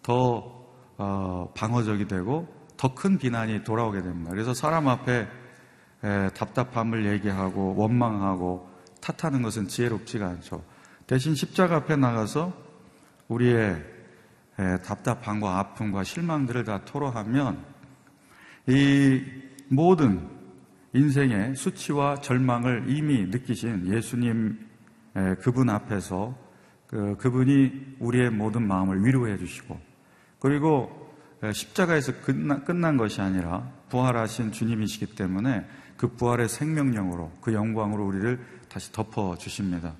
더 0.02 0.54
어, 0.98 1.52
방어적이 1.54 2.06
되고 2.08 2.48
더 2.76 2.94
큰 2.94 3.18
비난이 3.18 3.64
돌아오게 3.64 4.02
됩니다. 4.02 4.30
그래서 4.30 4.52
사람 4.54 4.88
앞에 4.88 5.26
답답함을 6.34 7.06
얘기하고 7.06 7.74
원망하고 7.76 8.68
탓하는 9.06 9.42
것은 9.42 9.68
지혜롭지가 9.68 10.26
않죠. 10.26 10.64
대신 11.06 11.34
십자가 11.34 11.76
앞에 11.76 11.96
나가서 11.96 12.52
우리의 13.28 13.84
답답함과 14.84 15.58
아픔과 15.58 16.02
실망들을 16.02 16.64
다 16.64 16.84
토로하면 16.84 17.64
이 18.66 19.22
모든 19.68 20.28
인생의 20.92 21.56
수치와 21.56 22.16
절망을 22.16 22.84
이미 22.88 23.26
느끼신 23.26 23.92
예수님 23.94 24.58
그분 25.40 25.70
앞에서 25.70 26.36
그, 26.86 27.16
그분이 27.18 27.96
우리의 27.98 28.30
모든 28.30 28.66
마음을 28.66 29.04
위로해 29.04 29.36
주시고 29.36 29.78
그리고 30.38 31.14
십자가에서 31.52 32.12
끝난 32.22 32.96
것이 32.96 33.20
아니라 33.20 33.70
부활하신 33.88 34.52
주님이시기 34.52 35.14
때문에 35.14 35.66
그 35.96 36.08
부활의 36.08 36.48
생명력으로 36.48 37.32
그 37.40 37.52
영광으로 37.52 38.06
우리를 38.06 38.40
다시 38.76 38.92
덮어 38.92 39.38
주십니다. 39.38 39.94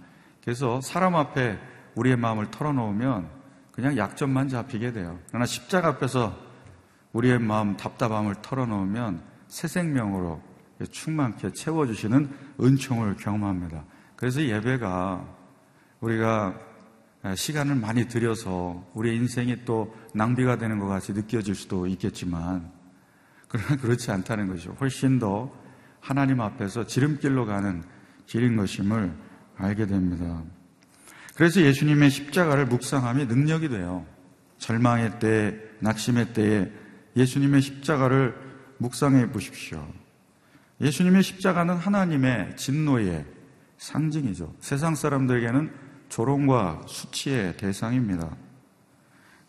그래서 0.44 0.82
사람 0.82 1.16
앞에 1.16 1.58
우리의 1.94 2.18
마음을 2.18 2.50
털어놓으면 2.50 3.26
그냥 3.72 3.96
약점만 3.96 4.48
잡히게 4.48 4.92
돼요. 4.92 5.18
그러나 5.28 5.46
십자가 5.46 5.88
앞에서 5.88 6.38
우리의 7.14 7.38
마음 7.38 7.78
답답함을 7.78 8.34
털어놓으면 8.42 9.22
새 9.48 9.66
생명으로 9.66 10.42
충만케 10.90 11.52
채워주시는 11.54 12.28
은총을 12.60 13.16
경험합니다. 13.16 13.82
그래서 14.14 14.42
예배가 14.42 15.24
우리가 16.00 16.60
시간을 17.34 17.76
많이 17.76 18.08
들여서 18.08 18.84
우리 18.92 19.16
인생이 19.16 19.64
또 19.64 19.96
낭비가 20.12 20.58
되는 20.58 20.78
것 20.78 20.86
같이 20.86 21.14
느껴질 21.14 21.54
수도 21.54 21.86
있겠지만 21.86 22.70
그러나 23.48 23.76
그렇지 23.76 24.10
않다는 24.10 24.48
것이죠. 24.48 24.76
훨씬 24.78 25.18
더 25.18 25.50
하나님 25.98 26.42
앞에서 26.42 26.84
지름길로 26.84 27.46
가는 27.46 27.82
길인 28.26 28.56
것임을 28.56 29.12
알게 29.56 29.86
됩니다. 29.86 30.42
그래서 31.34 31.60
예수님의 31.60 32.10
십자가를 32.10 32.66
묵상함이 32.66 33.26
능력이 33.26 33.68
돼요. 33.68 34.06
절망의 34.58 35.18
때, 35.18 35.54
낙심의 35.80 36.32
때에 36.32 36.70
예수님의 37.16 37.62
십자가를 37.62 38.34
묵상해 38.78 39.30
보십시오. 39.30 39.86
예수님의 40.80 41.22
십자가는 41.22 41.74
하나님의 41.74 42.56
진노의 42.56 43.24
상징이죠. 43.78 44.54
세상 44.60 44.94
사람들에게는 44.94 45.72
조롱과 46.08 46.82
수치의 46.86 47.56
대상입니다. 47.56 48.36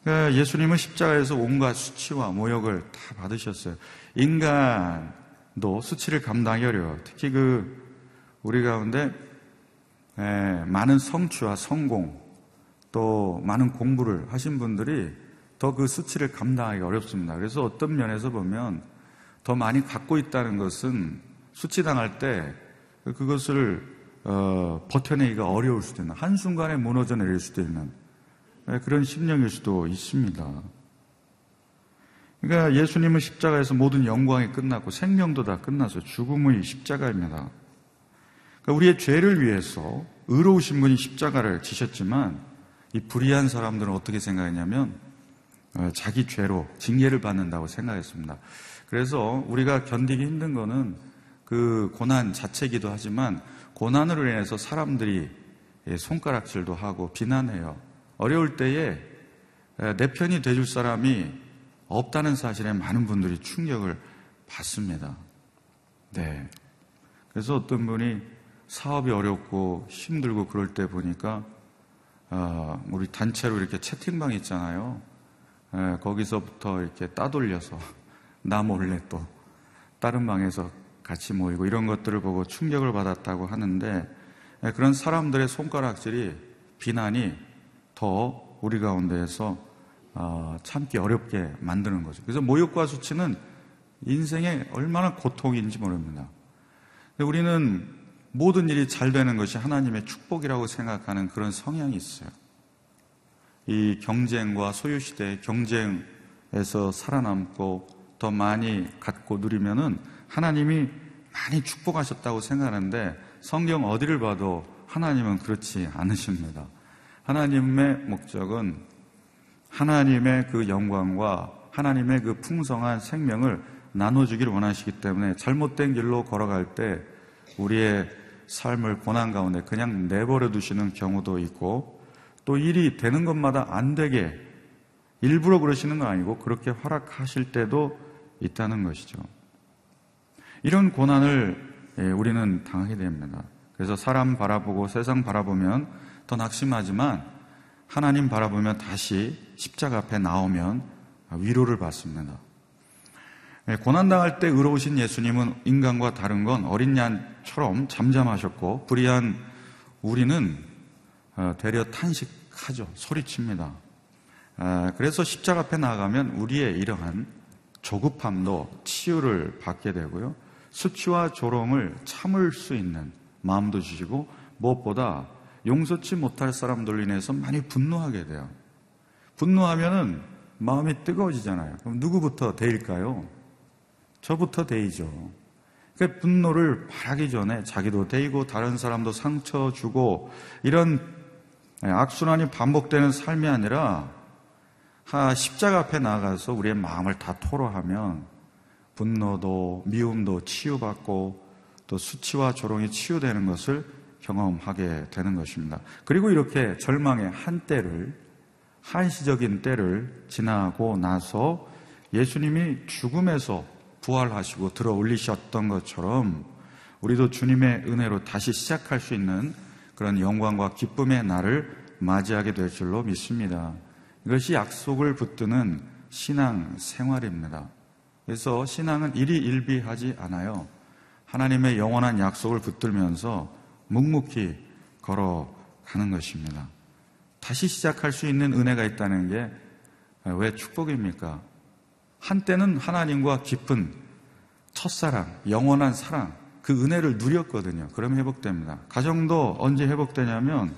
그러니까 0.03 0.39
예수님은 0.39 0.77
십자가에서 0.77 1.35
온갖 1.35 1.73
수치와 1.73 2.31
모욕을 2.31 2.83
다 2.91 3.15
받으셨어요. 3.15 3.75
인간도 4.15 5.81
수치를 5.81 6.21
감당하기 6.21 6.65
어려워. 6.65 6.97
특히 7.03 7.29
그 7.29 7.86
우리 8.47 8.63
가운데 8.63 9.13
많은 10.15 10.99
성취와 10.99 11.57
성공 11.57 12.17
또 12.93 13.41
많은 13.43 13.73
공부를 13.73 14.25
하신 14.29 14.57
분들이 14.57 15.11
더 15.59 15.75
그 15.75 15.85
수치를 15.85 16.31
감당하기 16.31 16.81
어렵습니다. 16.81 17.35
그래서 17.35 17.65
어떤 17.65 17.97
면에서 17.97 18.29
보면 18.29 18.83
더 19.43 19.53
많이 19.53 19.85
갖고 19.85 20.17
있다는 20.17 20.57
것은 20.57 21.19
수치당할 21.51 22.19
때 22.19 22.53
그것을 23.03 23.85
어, 24.23 24.87
버텨내기가 24.91 25.49
어려울 25.49 25.81
수도 25.81 26.03
있는 26.03 26.15
한순간에 26.15 26.77
무너져 26.77 27.17
내릴 27.17 27.41
수도 27.41 27.61
있는 27.61 27.91
예, 28.69 28.79
그런 28.79 29.03
심령일 29.03 29.49
수도 29.49 29.87
있습니다. 29.87 30.63
그러니까 32.39 32.81
예수님은 32.81 33.19
십자가에서 33.19 33.73
모든 33.73 34.05
영광이 34.05 34.53
끝났고 34.53 34.91
생명도 34.91 35.43
다 35.43 35.59
끝나서 35.59 35.99
죽음의 35.99 36.63
십자가입니다. 36.63 37.49
그러니까 38.67 38.73
우리의 38.73 38.97
죄를 38.97 39.41
위해서 39.41 40.05
의로우신 40.27 40.81
분이 40.81 40.97
십자가를 40.97 41.61
지셨지만 41.61 42.37
이 42.93 42.99
불의한 42.99 43.47
사람들은 43.47 43.93
어떻게 43.93 44.19
생각했냐면 44.19 44.99
어, 45.75 45.89
자기 45.95 46.27
죄로 46.27 46.67
징계를 46.77 47.21
받는다고 47.21 47.67
생각했습니다. 47.67 48.37
그래서 48.89 49.43
우리가 49.47 49.85
견디기 49.85 50.21
힘든 50.21 50.53
거는 50.53 50.97
그 51.45 51.91
고난 51.95 52.33
자체이기도 52.33 52.89
하지만 52.89 53.41
고난으로 53.73 54.27
인해서 54.27 54.57
사람들이 54.57 55.29
예, 55.87 55.97
손가락질도 55.97 56.75
하고 56.75 57.13
비난해요. 57.13 57.79
어려울 58.17 58.57
때에 58.57 58.97
내 59.95 60.11
편이 60.11 60.41
돼줄 60.41 60.67
사람이 60.67 61.31
없다는 61.87 62.35
사실에 62.35 62.73
많은 62.73 63.05
분들이 63.05 63.39
충격을 63.39 63.97
받습니다. 64.49 65.15
네. 66.11 66.49
그래서 67.29 67.55
어떤 67.55 67.85
분이 67.85 68.36
사업이 68.67 69.11
어렵고 69.11 69.87
힘들고 69.89 70.47
그럴 70.47 70.73
때 70.73 70.87
보니까 70.87 71.43
어, 72.29 72.83
우리 72.91 73.07
단체로 73.07 73.57
이렇게 73.57 73.79
채팅방 73.79 74.33
있잖아요. 74.33 75.01
에, 75.73 75.97
거기서부터 76.01 76.81
이렇게 76.81 77.07
따돌려서 77.07 77.79
나 78.43 78.63
몰래 78.63 78.99
또 79.09 79.25
다른 79.99 80.25
방에서 80.25 80.69
같이 81.03 81.33
모이고 81.33 81.65
이런 81.65 81.87
것들을 81.87 82.19
보고 82.21 82.43
충격을 82.43 82.91
받았다고 82.91 83.47
하는데 83.47 84.07
그런 84.75 84.93
사람들의 84.93 85.47
손가락질이 85.47 86.35
비난이 86.79 87.33
더 87.95 88.59
우리 88.61 88.79
가운데에서 88.79 89.57
어, 90.13 90.57
참기 90.63 90.97
어렵게 90.97 91.53
만드는 91.59 92.03
거죠. 92.03 92.23
그래서 92.23 92.41
모욕과 92.41 92.87
수치는 92.87 93.35
인생에 94.05 94.67
얼마나 94.73 95.15
고통인지 95.15 95.77
모릅니다. 95.77 96.27
우리는 97.19 97.87
모든 98.31 98.69
일이 98.69 98.87
잘 98.87 99.11
되는 99.11 99.37
것이 99.37 99.57
하나님의 99.57 100.05
축복이라고 100.05 100.67
생각하는 100.67 101.27
그런 101.29 101.51
성향이 101.51 101.95
있어요. 101.95 102.29
이 103.65 103.99
경쟁과 104.01 104.71
소유시대의 104.71 105.41
경쟁에서 105.41 106.91
살아남고 106.91 107.87
더 108.19 108.31
많이 108.31 108.87
갖고 108.99 109.37
누리면은 109.37 109.99
하나님이 110.27 110.89
많이 111.33 111.63
축복하셨다고 111.63 112.41
생각하는데 112.41 113.17
성경 113.41 113.85
어디를 113.85 114.19
봐도 114.19 114.65
하나님은 114.87 115.39
그렇지 115.39 115.89
않으십니다. 115.93 116.65
하나님의 117.23 117.97
목적은 118.05 118.77
하나님의 119.69 120.47
그 120.47 120.67
영광과 120.69 121.51
하나님의 121.71 122.21
그 122.21 122.39
풍성한 122.39 122.99
생명을 122.99 123.61
나눠주기를 123.91 124.51
원하시기 124.51 124.93
때문에 124.93 125.35
잘못된 125.35 125.93
길로 125.93 126.23
걸어갈 126.23 126.73
때 126.73 127.01
우리의 127.57 128.09
삶을 128.47 128.99
고난 128.99 129.31
가운데 129.31 129.61
그냥 129.61 130.07
내버려 130.07 130.51
두시는 130.51 130.93
경우도 130.93 131.39
있고 131.39 132.01
또 132.45 132.57
일이 132.57 132.97
되는 132.97 133.25
것마다 133.25 133.67
안 133.69 133.93
되게 133.93 134.33
일부러 135.21 135.59
그러시는 135.59 135.99
거 135.99 136.05
아니고 136.05 136.37
그렇게 136.37 136.71
허락하실 136.71 137.51
때도 137.51 137.99
있다는 138.39 138.83
것이죠. 138.83 139.19
이런 140.63 140.91
고난을 140.91 141.67
예, 141.99 142.03
우리는 142.11 142.63
당하게 142.63 142.95
됩니다. 142.95 143.43
그래서 143.75 143.95
사람 143.95 144.37
바라보고 144.37 144.87
세상 144.87 145.23
바라보면 145.23 145.87
더 146.27 146.35
낙심하지만 146.35 147.23
하나님 147.87 148.29
바라보면 148.29 148.77
다시 148.77 149.37
십자가 149.55 149.97
앞에 149.99 150.19
나오면 150.19 150.83
위로를 151.31 151.77
받습니다. 151.77 152.37
예, 153.69 153.75
고난당할 153.75 154.39
때 154.39 154.47
의로우신 154.47 154.97
예수님은 154.97 155.55
인간과 155.65 156.13
다른 156.13 156.45
건 156.45 156.63
어린 156.63 156.95
양처럼 156.95 157.89
잠잠하셨고 157.89 158.85
불의한 158.85 159.35
우리는 160.01 160.57
어, 161.35 161.53
되려 161.57 161.83
탄식하죠. 161.83 162.87
소리칩니다. 162.93 163.73
아, 164.55 164.93
그래서 164.95 165.25
십자가 165.25 165.61
앞에 165.61 165.77
나가면 165.77 166.31
우리의 166.37 166.79
이러한 166.79 167.27
조급함도 167.81 168.83
치유를 168.85 169.59
받게 169.59 169.91
되고요. 169.91 170.33
수치와 170.69 171.33
조롱을 171.33 171.97
참을 172.05 172.53
수 172.53 172.73
있는 172.73 173.11
마음도 173.41 173.81
주시고 173.81 174.29
무엇보다 174.57 175.27
용서치 175.65 176.15
못할 176.15 176.53
사람들로 176.53 177.01
인해서 177.01 177.33
많이 177.33 177.61
분노하게 177.61 178.27
돼요. 178.27 178.49
분노하면은 179.35 180.21
마음이 180.57 181.03
뜨거워지잖아요. 181.03 181.77
그럼 181.81 181.99
누구부터 181.99 182.55
데일까요? 182.55 183.36
저부터 184.21 184.65
데이죠. 184.65 185.09
그러니까 185.95 186.19
분노를 186.19 186.87
바라기 186.87 187.29
전에 187.29 187.63
자기도 187.63 188.07
데이고 188.07 188.45
다른 188.45 188.77
사람도 188.77 189.11
상처 189.11 189.71
주고 189.71 190.31
이런 190.63 190.99
악순환이 191.81 192.49
반복되는 192.49 193.11
삶이 193.11 193.47
아니라 193.47 194.11
십자가 195.35 195.79
앞에 195.79 195.99
나가서 195.99 196.53
우리의 196.53 196.75
마음을 196.75 197.17
다 197.17 197.37
토로하면 197.39 198.25
분노도 198.95 199.83
미움도 199.85 200.41
치유받고 200.41 201.47
또 201.87 201.97
수치와 201.97 202.53
조롱이 202.53 202.91
치유되는 202.91 203.45
것을 203.45 203.85
경험하게 204.21 205.07
되는 205.09 205.35
것입니다. 205.35 205.79
그리고 206.03 206.29
이렇게 206.29 206.77
절망의 206.77 207.31
한때를 207.31 208.13
한시적인 208.81 209.61
때를 209.61 210.25
지나고 210.27 210.97
나서 210.97 211.67
예수님이 212.13 212.87
죽음에서 212.87 213.63
부활하시고 214.07 214.73
들어 214.73 214.93
올리셨던 214.93 215.67
것처럼 215.67 216.45
우리도 217.01 217.29
주님의 217.29 217.83
은혜로 217.85 218.23
다시 218.23 218.53
시작할 218.53 219.01
수 219.01 219.13
있는 219.13 219.53
그런 219.95 220.19
영광과 220.19 220.75
기쁨의 220.75 221.25
날을 221.25 221.75
맞이하게 221.99 222.53
될 222.53 222.69
줄로 222.69 223.03
믿습니다. 223.03 223.73
이것이 224.25 224.53
약속을 224.53 225.15
붙드는 225.15 225.81
신앙 226.09 226.77
생활입니다. 226.77 227.69
그래서 228.25 228.65
신앙은 228.65 229.15
일희일비하지 229.15 230.15
않아요. 230.17 230.67
하나님의 231.25 231.77
영원한 231.77 232.19
약속을 232.19 232.59
붙들면서 232.61 233.53
묵묵히 233.87 234.55
걸어가는 235.01 236.11
것입니다. 236.11 236.69
다시 237.41 237.67
시작할 237.67 238.11
수 238.13 238.27
있는 238.27 238.53
은혜가 238.53 238.85
있다는 238.85 239.29
게 239.29 239.67
왜 240.33 240.55
축복입니까? 240.55 241.41
한때는 242.27 242.77
하나님과 242.77 243.43
깊은 243.43 243.93
첫사랑, 244.73 245.33
영원한 245.49 245.93
사랑, 245.93 246.35
그 246.61 246.83
은혜를 246.83 247.17
누렸거든요. 247.17 247.87
그럼 247.93 248.17
회복됩니다. 248.17 248.79
가정도 248.89 249.55
언제 249.59 249.87
회복되냐면 249.87 250.75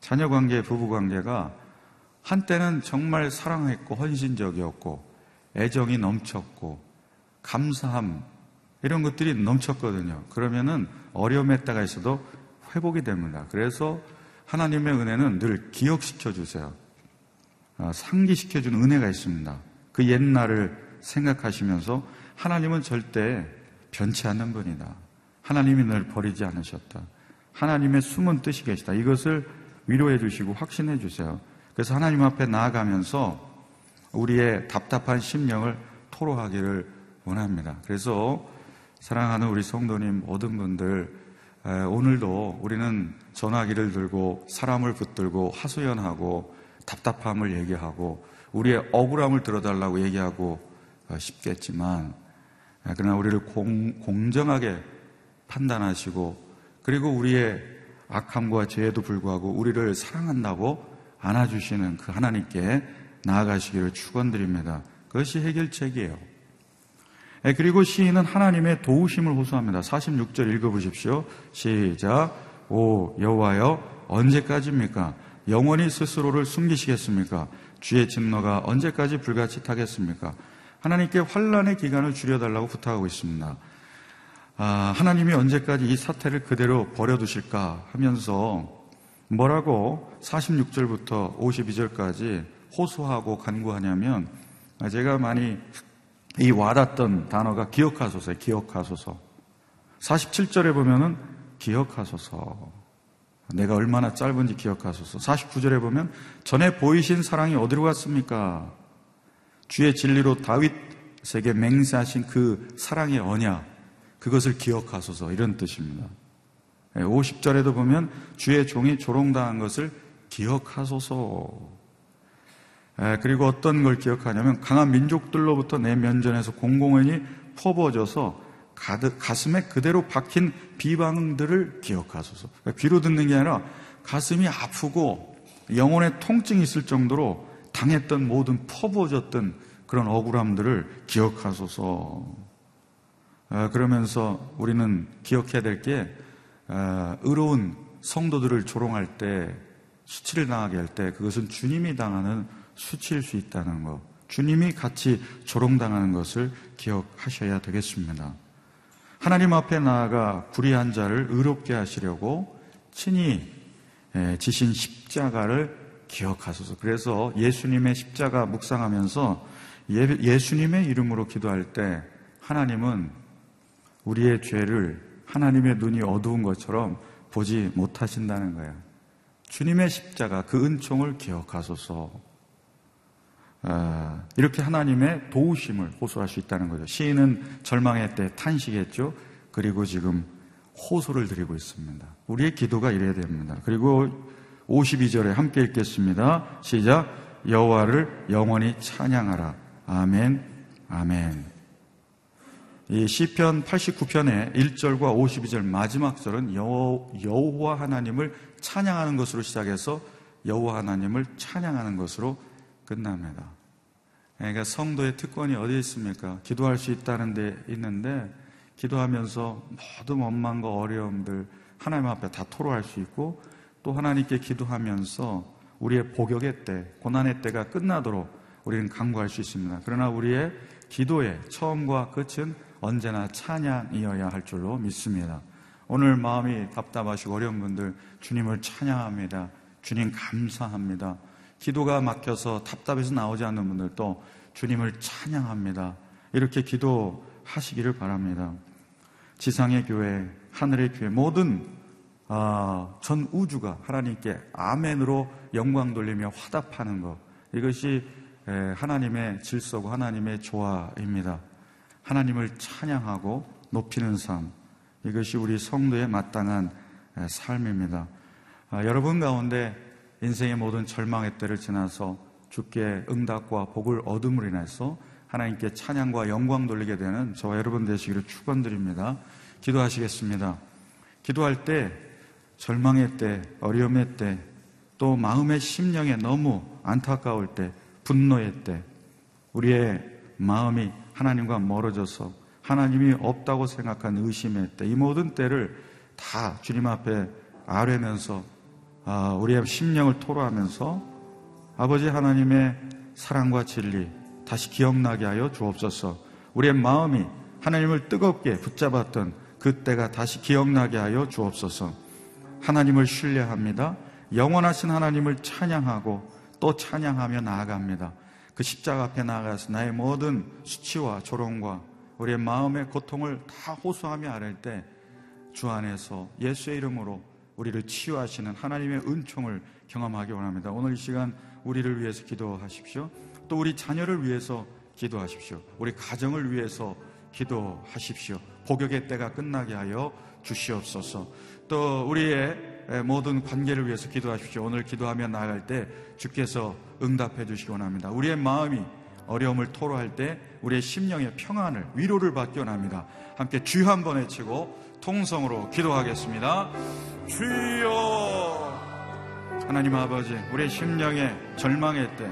자녀 0.00 0.28
관계, 0.28 0.62
부부 0.62 0.88
관계가 0.88 1.54
한때는 2.22 2.82
정말 2.82 3.30
사랑했고 3.30 3.94
헌신적이었고 3.94 5.14
애정이 5.54 5.98
넘쳤고 5.98 6.82
감사함 7.42 8.24
이런 8.82 9.04
것들이 9.04 9.34
넘쳤거든요. 9.34 10.24
그러면은 10.28 10.88
어려움에 11.12 11.58
따가 11.58 11.84
있어도 11.84 12.20
회복이 12.74 13.02
됩니다. 13.02 13.46
그래서 13.48 14.00
하나님의 14.46 14.92
은혜는 14.94 15.38
늘 15.38 15.70
기억시켜 15.70 16.32
주세요. 16.32 16.74
아, 17.78 17.92
상기시켜 17.92 18.60
주는 18.60 18.82
은혜가 18.82 19.08
있습니다. 19.08 19.73
그 19.94 20.06
옛날을 20.08 20.76
생각하시면서 21.00 22.04
하나님은 22.34 22.82
절대 22.82 23.46
변치 23.92 24.26
않는 24.26 24.52
분이다. 24.52 24.92
하나님이 25.42 25.84
늘 25.84 26.08
버리지 26.08 26.44
않으셨다. 26.44 27.00
하나님의 27.52 28.02
숨은 28.02 28.42
뜻이 28.42 28.64
계시다. 28.64 28.92
이것을 28.92 29.48
위로해 29.86 30.18
주시고 30.18 30.52
확신해 30.54 30.98
주세요. 30.98 31.40
그래서 31.74 31.94
하나님 31.94 32.22
앞에 32.22 32.46
나아가면서 32.46 33.54
우리의 34.10 34.66
답답한 34.66 35.20
심령을 35.20 35.78
토로하기를 36.10 36.88
원합니다. 37.24 37.76
그래서 37.86 38.44
사랑하는 38.98 39.46
우리 39.48 39.62
성도님 39.62 40.24
모든 40.26 40.56
분들 40.56 41.24
오늘도 41.88 42.58
우리는 42.62 43.14
전화기를 43.32 43.92
들고 43.92 44.44
사람을 44.50 44.94
붙들고 44.94 45.52
하소연하고 45.54 46.52
답답함을 46.84 47.56
얘기하고 47.60 48.26
우리의 48.54 48.88
억울함을 48.92 49.42
들어달라고 49.42 50.00
얘기하고 50.04 50.60
어, 51.08 51.18
싶겠지만 51.18 52.14
그러나 52.96 53.16
우리를 53.16 53.44
공, 53.46 53.98
공정하게 54.00 54.76
판단하시고 55.48 56.42
그리고 56.82 57.10
우리의 57.10 57.62
악함과 58.08 58.66
죄에도 58.66 59.02
불구하고 59.02 59.50
우리를 59.50 59.94
사랑한다고 59.94 60.84
안아주시는 61.20 61.96
그 61.96 62.12
하나님께 62.12 62.82
나아가시기를 63.24 63.92
축원드립니다. 63.92 64.82
그것이 65.08 65.40
해결책이에요. 65.40 66.18
예, 67.46 67.52
그리고 67.54 67.82
시인은 67.82 68.24
하나님의 68.24 68.82
도우심을 68.82 69.34
호소합니다. 69.34 69.80
46절 69.80 70.54
읽어보십시오. 70.54 71.24
시작. 71.52 72.34
오 72.68 73.16
여호와여 73.20 74.06
언제까지입니까? 74.08 75.14
영원히 75.48 75.90
스스로를 75.90 76.44
숨기시겠습니까? 76.44 77.48
주의 77.84 78.08
진노가 78.08 78.62
언제까지 78.64 79.18
불같이 79.18 79.62
타겠습니까? 79.62 80.32
하나님께 80.80 81.18
환란의 81.18 81.76
기간을 81.76 82.14
줄여달라고 82.14 82.66
부탁하고 82.66 83.04
있습니다. 83.04 83.58
아, 84.56 84.94
하나님이 84.96 85.34
언제까지 85.34 85.86
이 85.86 85.94
사태를 85.94 86.44
그대로 86.44 86.88
버려두실까 86.92 87.88
하면서 87.92 88.66
뭐라고 89.28 90.10
46절부터 90.22 91.38
52절까지 91.38 92.46
호소하고 92.74 93.36
간구하냐면 93.36 94.28
제가 94.90 95.18
많이 95.18 95.58
이 96.40 96.50
와닿던 96.52 97.28
단어가 97.28 97.68
기억하소서, 97.68 98.32
기억하소서. 98.32 99.18
47절에 100.00 100.72
보면은 100.72 101.18
기억하소서. 101.58 102.83
내가 103.52 103.74
얼마나 103.74 104.14
짧은지 104.14 104.56
기억하소서. 104.56 105.18
49절에 105.18 105.80
보면 105.80 106.10
전에 106.44 106.78
보이신 106.78 107.22
사랑이 107.22 107.54
어디로 107.54 107.82
갔습니까? 107.82 108.72
주의 109.68 109.94
진리로 109.94 110.36
다윗에게 110.36 111.52
맹세하신 111.52 112.26
그 112.26 112.68
사랑의 112.76 113.18
언약, 113.18 113.64
그것을 114.18 114.56
기억하소서. 114.56 115.32
이런 115.32 115.56
뜻입니다. 115.56 116.06
50절에도 116.94 117.74
보면 117.74 118.10
주의 118.36 118.66
종이 118.66 118.98
조롱당한 118.98 119.58
것을 119.58 119.90
기억하소서. 120.30 121.74
그리고 123.20 123.46
어떤 123.46 123.82
걸 123.82 123.98
기억하냐면 123.98 124.60
강한 124.60 124.92
민족들로부터 124.92 125.78
내 125.78 125.96
면전에서 125.96 126.52
공공연히 126.52 127.22
퍼부어져서 127.56 128.43
가슴에 128.74 129.62
그대로 129.62 130.06
박힌 130.06 130.52
비방들을 130.78 131.80
기억하소서. 131.80 132.48
그러니까 132.60 132.80
귀로 132.80 133.00
듣는 133.00 133.26
게 133.28 133.34
아니라 133.34 133.62
가슴이 134.02 134.46
아프고 134.48 135.36
영혼에 135.74 136.18
통증이 136.18 136.62
있을 136.62 136.84
정도로 136.84 137.48
당했던 137.72 138.28
모든 138.28 138.66
퍼부어졌던 138.66 139.54
그런 139.86 140.06
억울함들을 140.06 141.04
기억하소서. 141.06 142.36
그러면서 143.72 144.54
우리는 144.58 145.08
기억해야 145.22 145.62
될 145.62 145.82
게 145.82 146.12
의로운 147.22 147.76
성도들을 148.00 148.64
조롱할 148.66 149.16
때 149.18 149.54
수치를 150.04 150.46
당하게 150.46 150.76
할 150.76 150.88
때 150.88 151.12
그것은 151.12 151.48
주님이 151.48 151.96
당하는 151.96 152.46
수치일 152.74 153.22
수 153.22 153.36
있다는 153.36 153.84
것, 153.84 154.00
주님이 154.28 154.72
같이 154.72 155.22
조롱당하는 155.44 156.12
것을 156.12 156.50
기억하셔야 156.76 157.60
되겠습니다. 157.60 158.34
하나님 159.24 159.54
앞에 159.54 159.78
나아가 159.78 160.44
불의한 160.50 160.92
자를 160.92 161.28
의롭게 161.30 161.72
하시려고 161.72 162.60
친히 162.92 163.50
지신 164.38 164.74
십자가를 164.74 165.74
기억하소서. 166.08 166.76
그래서 166.76 167.32
예수님의 167.34 167.94
십자가 167.94 168.44
묵상하면서 168.44 169.48
예, 169.92 170.18
예수님의 170.20 170.84
이름으로 170.88 171.26
기도할 171.26 171.72
때 171.72 172.02
하나님은 172.40 173.10
우리의 174.04 174.42
죄를 174.42 175.22
하나님의 175.24 175.76
눈이 175.76 176.02
어두운 176.02 176.42
것처럼 176.42 176.98
보지 177.30 177.72
못하신다는 177.74 178.56
거예요. 178.56 178.74
주님의 179.44 179.88
십자가 179.88 180.42
그 180.42 180.66
은총을 180.66 181.16
기억하소서. 181.16 182.12
아, 183.66 184.22
이렇게 184.36 184.60
하나님의 184.60 185.30
도우심을 185.30 185.92
호소할 186.00 186.28
수 186.28 186.38
있다는 186.38 186.68
거죠. 186.68 186.84
시인은 186.84 187.42
절망의 187.62 188.14
때 188.14 188.30
탄식했죠. 188.36 189.14
그리고 189.50 189.86
지금 189.86 190.24
호소를 190.90 191.28
드리고 191.28 191.54
있습니다. 191.54 192.06
우리의 192.26 192.54
기도가 192.54 192.90
이래야 192.90 193.14
됩니다. 193.14 193.56
그리고 193.64 194.08
52절에 194.68 195.32
함께 195.32 195.62
읽겠습니다. 195.62 196.58
시작. 196.62 197.08
여호와를 197.48 198.26
영원히 198.30 198.74
찬양하라. 198.80 199.54
아멘. 199.86 200.44
아멘. 200.88 201.44
이 202.90 203.06
시편 203.06 203.64
89편의 203.64 204.54
1절과 204.54 205.00
52절 205.00 205.64
마지막 205.64 206.20
절은 206.20 206.54
여호와 206.54 207.80
하나님을 207.80 208.34
찬양하는 208.60 209.16
것으로 209.16 209.42
시작해서 209.42 210.02
여호와 210.44 210.78
하나님을 210.78 211.24
찬양하는 211.38 211.96
것으로 211.96 212.36
끝납니다. 212.84 213.50
그러니까 214.38 214.64
성도의 214.64 215.16
특권이 215.16 215.54
어디에 215.54 215.78
있습니까? 215.78 216.40
기도할 216.42 216.76
수 216.78 216.90
있다는 216.90 217.34
데 217.34 217.56
있는데 217.68 218.32
기도하면서 218.76 219.68
모든 219.98 220.22
원망과 220.22 220.68
어려움들 220.68 221.46
하나님 221.78 222.06
앞에 222.08 222.30
다 222.30 222.44
토로할 222.50 222.82
수 222.82 223.00
있고 223.00 223.42
또 223.82 223.92
하나님께 223.92 224.38
기도하면서 224.38 225.54
우리의 225.78 226.12
복역의 226.12 226.64
때, 226.64 226.92
고난의 227.00 227.42
때가 227.42 227.68
끝나도록 227.68 228.42
우리는 228.64 228.88
강구할 228.88 229.28
수 229.28 229.40
있습니다. 229.40 229.82
그러나 229.84 230.08
우리의 230.08 230.52
기도의 230.88 231.38
처음과 231.50 232.10
끝은 232.10 232.54
언제나 232.80 233.28
찬양이어야 233.28 234.28
할 234.28 234.44
줄로 234.44 234.78
믿습니다. 234.78 235.42
오늘 235.86 236.16
마음이 236.16 236.70
답답하시고 236.70 237.34
어려운 237.34 237.60
분들 237.60 237.94
주님을 238.20 238.62
찬양합니다. 238.62 239.50
주님 239.82 240.12
감사합니다. 240.14 241.18
기도가 241.64 242.02
막혀서 242.02 242.62
답답해서 242.62 243.14
나오지 243.14 243.42
않는 243.46 243.66
분들도 243.66 244.22
주님을 244.52 245.00
찬양합니다. 245.00 245.96
이렇게 246.34 246.60
기도하시기를 246.60 247.96
바랍니다. 247.96 248.52
지상의 249.38 249.86
교회, 249.86 250.28
하늘의 250.52 250.92
교회, 250.92 251.08
모든 251.08 251.66
아, 252.28 252.94
전 253.00 253.28
우주가 253.32 253.78
하나님께 253.82 254.38
아멘으로 254.52 255.26
영광 255.54 255.94
돌리며 255.94 256.32
화답하는 256.36 257.00
것. 257.00 257.16
이것이 257.54 258.06
하나님의 258.76 259.42
질서고 259.42 259.88
하나님의 259.88 260.42
조화입니다. 260.42 261.40
하나님을 262.02 262.58
찬양하고 262.58 263.50
높이는 263.70 264.18
삶. 264.18 264.52
이것이 265.02 265.38
우리 265.38 265.58
성도의 265.58 266.08
마땅한 266.08 266.70
삶입니다. 267.26 268.06
아, 268.68 268.84
여러분 268.84 269.18
가운데 269.18 269.83
인생의 270.24 270.56
모든 270.56 270.86
절망의 270.86 271.38
때를 271.38 271.56
지나서 271.58 272.18
주께 272.48 273.04
응답과 273.10 273.66
복을 273.66 274.02
얻음으로 274.04 274.48
인해서 274.48 274.96
하나님께 275.26 275.74
찬양과 275.74 276.28
영광 276.28 276.66
돌리게 276.66 276.96
되는 276.96 277.34
저와 277.34 277.58
여러분 277.58 277.84
되시기를 277.84 278.26
축원드립니다. 278.26 279.18
기도하시겠습니다. 279.60 280.58
기도할 281.22 281.64
때 281.64 281.92
절망의 282.56 283.16
때, 283.16 283.42
어려움의 283.60 284.16
때, 284.16 284.38
또 284.96 285.16
마음의 285.16 285.60
심령에 285.60 286.16
너무 286.16 286.62
안타까울 286.82 287.48
때, 287.48 287.72
분노의 288.04 288.64
때, 288.64 288.82
우리의 289.52 290.02
마음이 290.36 290.92
하나님과 291.12 291.58
멀어져서 291.58 292.32
하나님이 292.62 293.16
없다고 293.20 293.66
생각한 293.66 294.18
의심의 294.18 294.70
때, 294.76 294.86
이 294.86 294.94
모든 294.94 295.34
때를 295.34 295.76
다 296.16 296.58
주님 296.62 296.86
앞에 296.86 297.28
아뢰면서 297.66 298.38
아, 298.38 298.53
우리의 299.40 299.66
심령을 299.66 300.18
토로하면서 300.18 301.02
아버지 301.76 302.08
하나님의 302.08 302.76
사랑과 303.14 303.64
진리 303.64 304.08
다시 304.46 304.70
기억나게 304.70 305.24
하여 305.24 305.50
주옵소서. 305.50 306.18
우리의 306.54 306.74
마음이 306.74 307.24
하나님을 307.60 308.08
뜨겁게 308.08 308.56
붙잡았던 308.56 309.34
그때가 309.58 310.10
다시 310.10 310.40
기억나게 310.40 310.98
하여 310.98 311.28
주옵소서. 311.28 311.92
하나님을 312.60 313.06
신뢰합니다. 313.06 313.96
영원하신 314.34 314.90
하나님을 314.90 315.36
찬양하고 315.36 316.30
또 316.60 316.76
찬양하며 316.76 317.40
나아갑니다. 317.40 318.12
그 318.54 318.62
십자가 318.62 319.04
앞에 319.04 319.22
나아가서 319.22 319.72
나의 319.72 319.92
모든 319.92 320.50
수치와 320.62 321.20
조롱과 321.20 321.82
우리의 322.18 322.38
마음의 322.38 322.86
고통을 322.90 323.40
다 323.46 323.74
호소하며 323.74 324.30
아랠 324.30 324.54
때 324.56 324.84
주 325.54 325.70
안에서 325.70 326.28
예수의 326.40 326.76
이름으로 326.78 327.22
우리를 327.56 327.82
치유하시는 327.84 328.54
하나님의 328.54 329.00
은총을 329.06 329.62
경험하기 329.86 330.32
원합니다. 330.32 330.70
오늘 330.70 330.94
이 330.94 330.96
시간 330.96 331.34
우리를 331.64 332.00
위해서 332.00 332.24
기도하십시오. 332.24 333.10
또 333.48 333.58
우리 333.58 333.76
자녀를 333.76 334.24
위해서 334.24 334.66
기도하십시오. 334.96 335.60
우리 335.78 335.92
가정을 335.94 336.52
위해서 336.52 336.96
기도하십시오. 337.32 338.38
복역의 338.66 339.08
때가 339.08 339.32
끝나게 339.32 339.74
하여 339.74 340.12
주시옵소서. 340.42 341.30
또 341.68 342.06
우리의 342.08 342.74
모든 343.04 343.42
관계를 343.42 343.86
위해서 343.86 344.08
기도하십시오. 344.08 344.64
오늘 344.64 344.84
기도하며 344.84 345.28
나아갈 345.28 345.66
때 345.66 345.88
주께서 346.16 346.76
응답해 347.02 347.46
주시기 347.46 347.70
원합니다. 347.70 348.10
우리의 348.10 348.36
마음이 348.36 348.82
어려움을 349.26 349.72
토로할 349.72 350.14
때 350.16 350.38
우리의 350.60 350.82
심령의 350.82 351.34
평안을 351.36 351.86
위로를 351.94 352.34
받기 352.34 352.58
원합니다. 352.58 353.06
함께 353.36 353.64
주여 353.64 353.90
한번 353.90 354.16
외치고 354.16 354.83
통성으로 355.04 355.68
기도하겠습니다. 355.68 356.70
주여 357.28 358.80
하나님 359.66 359.94
아버지 359.94 360.34
우리의 360.50 360.70
심령의 360.70 361.36
절망의 361.56 362.16
때 362.16 362.30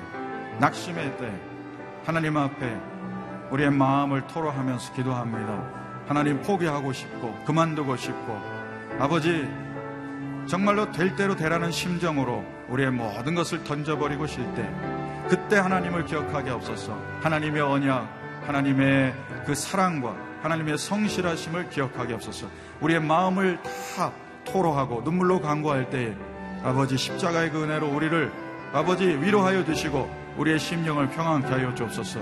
낙심의 0.58 1.18
때 1.18 1.30
하나님 2.06 2.38
앞에 2.38 2.80
우리의 3.50 3.70
마음을 3.70 4.26
토로하면서 4.26 4.94
기도합니다. 4.94 5.82
하나님 6.06 6.40
포기하고 6.40 6.94
싶고 6.94 7.34
그만두고 7.44 7.96
싶고 7.96 8.40
아버지 8.98 9.46
정말로 10.46 10.90
될 10.92 11.14
대로 11.14 11.36
되라는 11.36 11.70
심정으로 11.70 12.42
우리의 12.68 12.90
모든 12.90 13.34
것을 13.34 13.64
던져버리고 13.64 14.26
쉴 14.26 14.42
때 14.54 14.68
그때 15.28 15.56
하나님을 15.56 16.06
기억하게 16.06 16.50
없어서 16.50 16.98
하나님의 17.20 17.60
언약 17.60 18.08
하나님의 18.46 19.14
그 19.44 19.54
사랑과 19.54 20.31
하나님의 20.42 20.78
성실하심을 20.78 21.70
기억하게 21.70 22.14
없어서 22.14 22.46
우리의 22.80 23.00
마음을 23.00 23.58
다 23.96 24.12
토로하고 24.44 25.02
눈물로 25.02 25.40
간구할 25.40 25.90
때 25.90 26.16
아버지 26.64 26.96
십자가의 26.96 27.50
그 27.50 27.62
은혜로 27.62 27.88
우리를 27.88 28.32
아버지 28.72 29.06
위로하여 29.06 29.64
주시고 29.64 30.22
우리의 30.36 30.58
심령을 30.58 31.10
평안케 31.10 31.48
하여 31.48 31.74
주옵소서. 31.74 32.20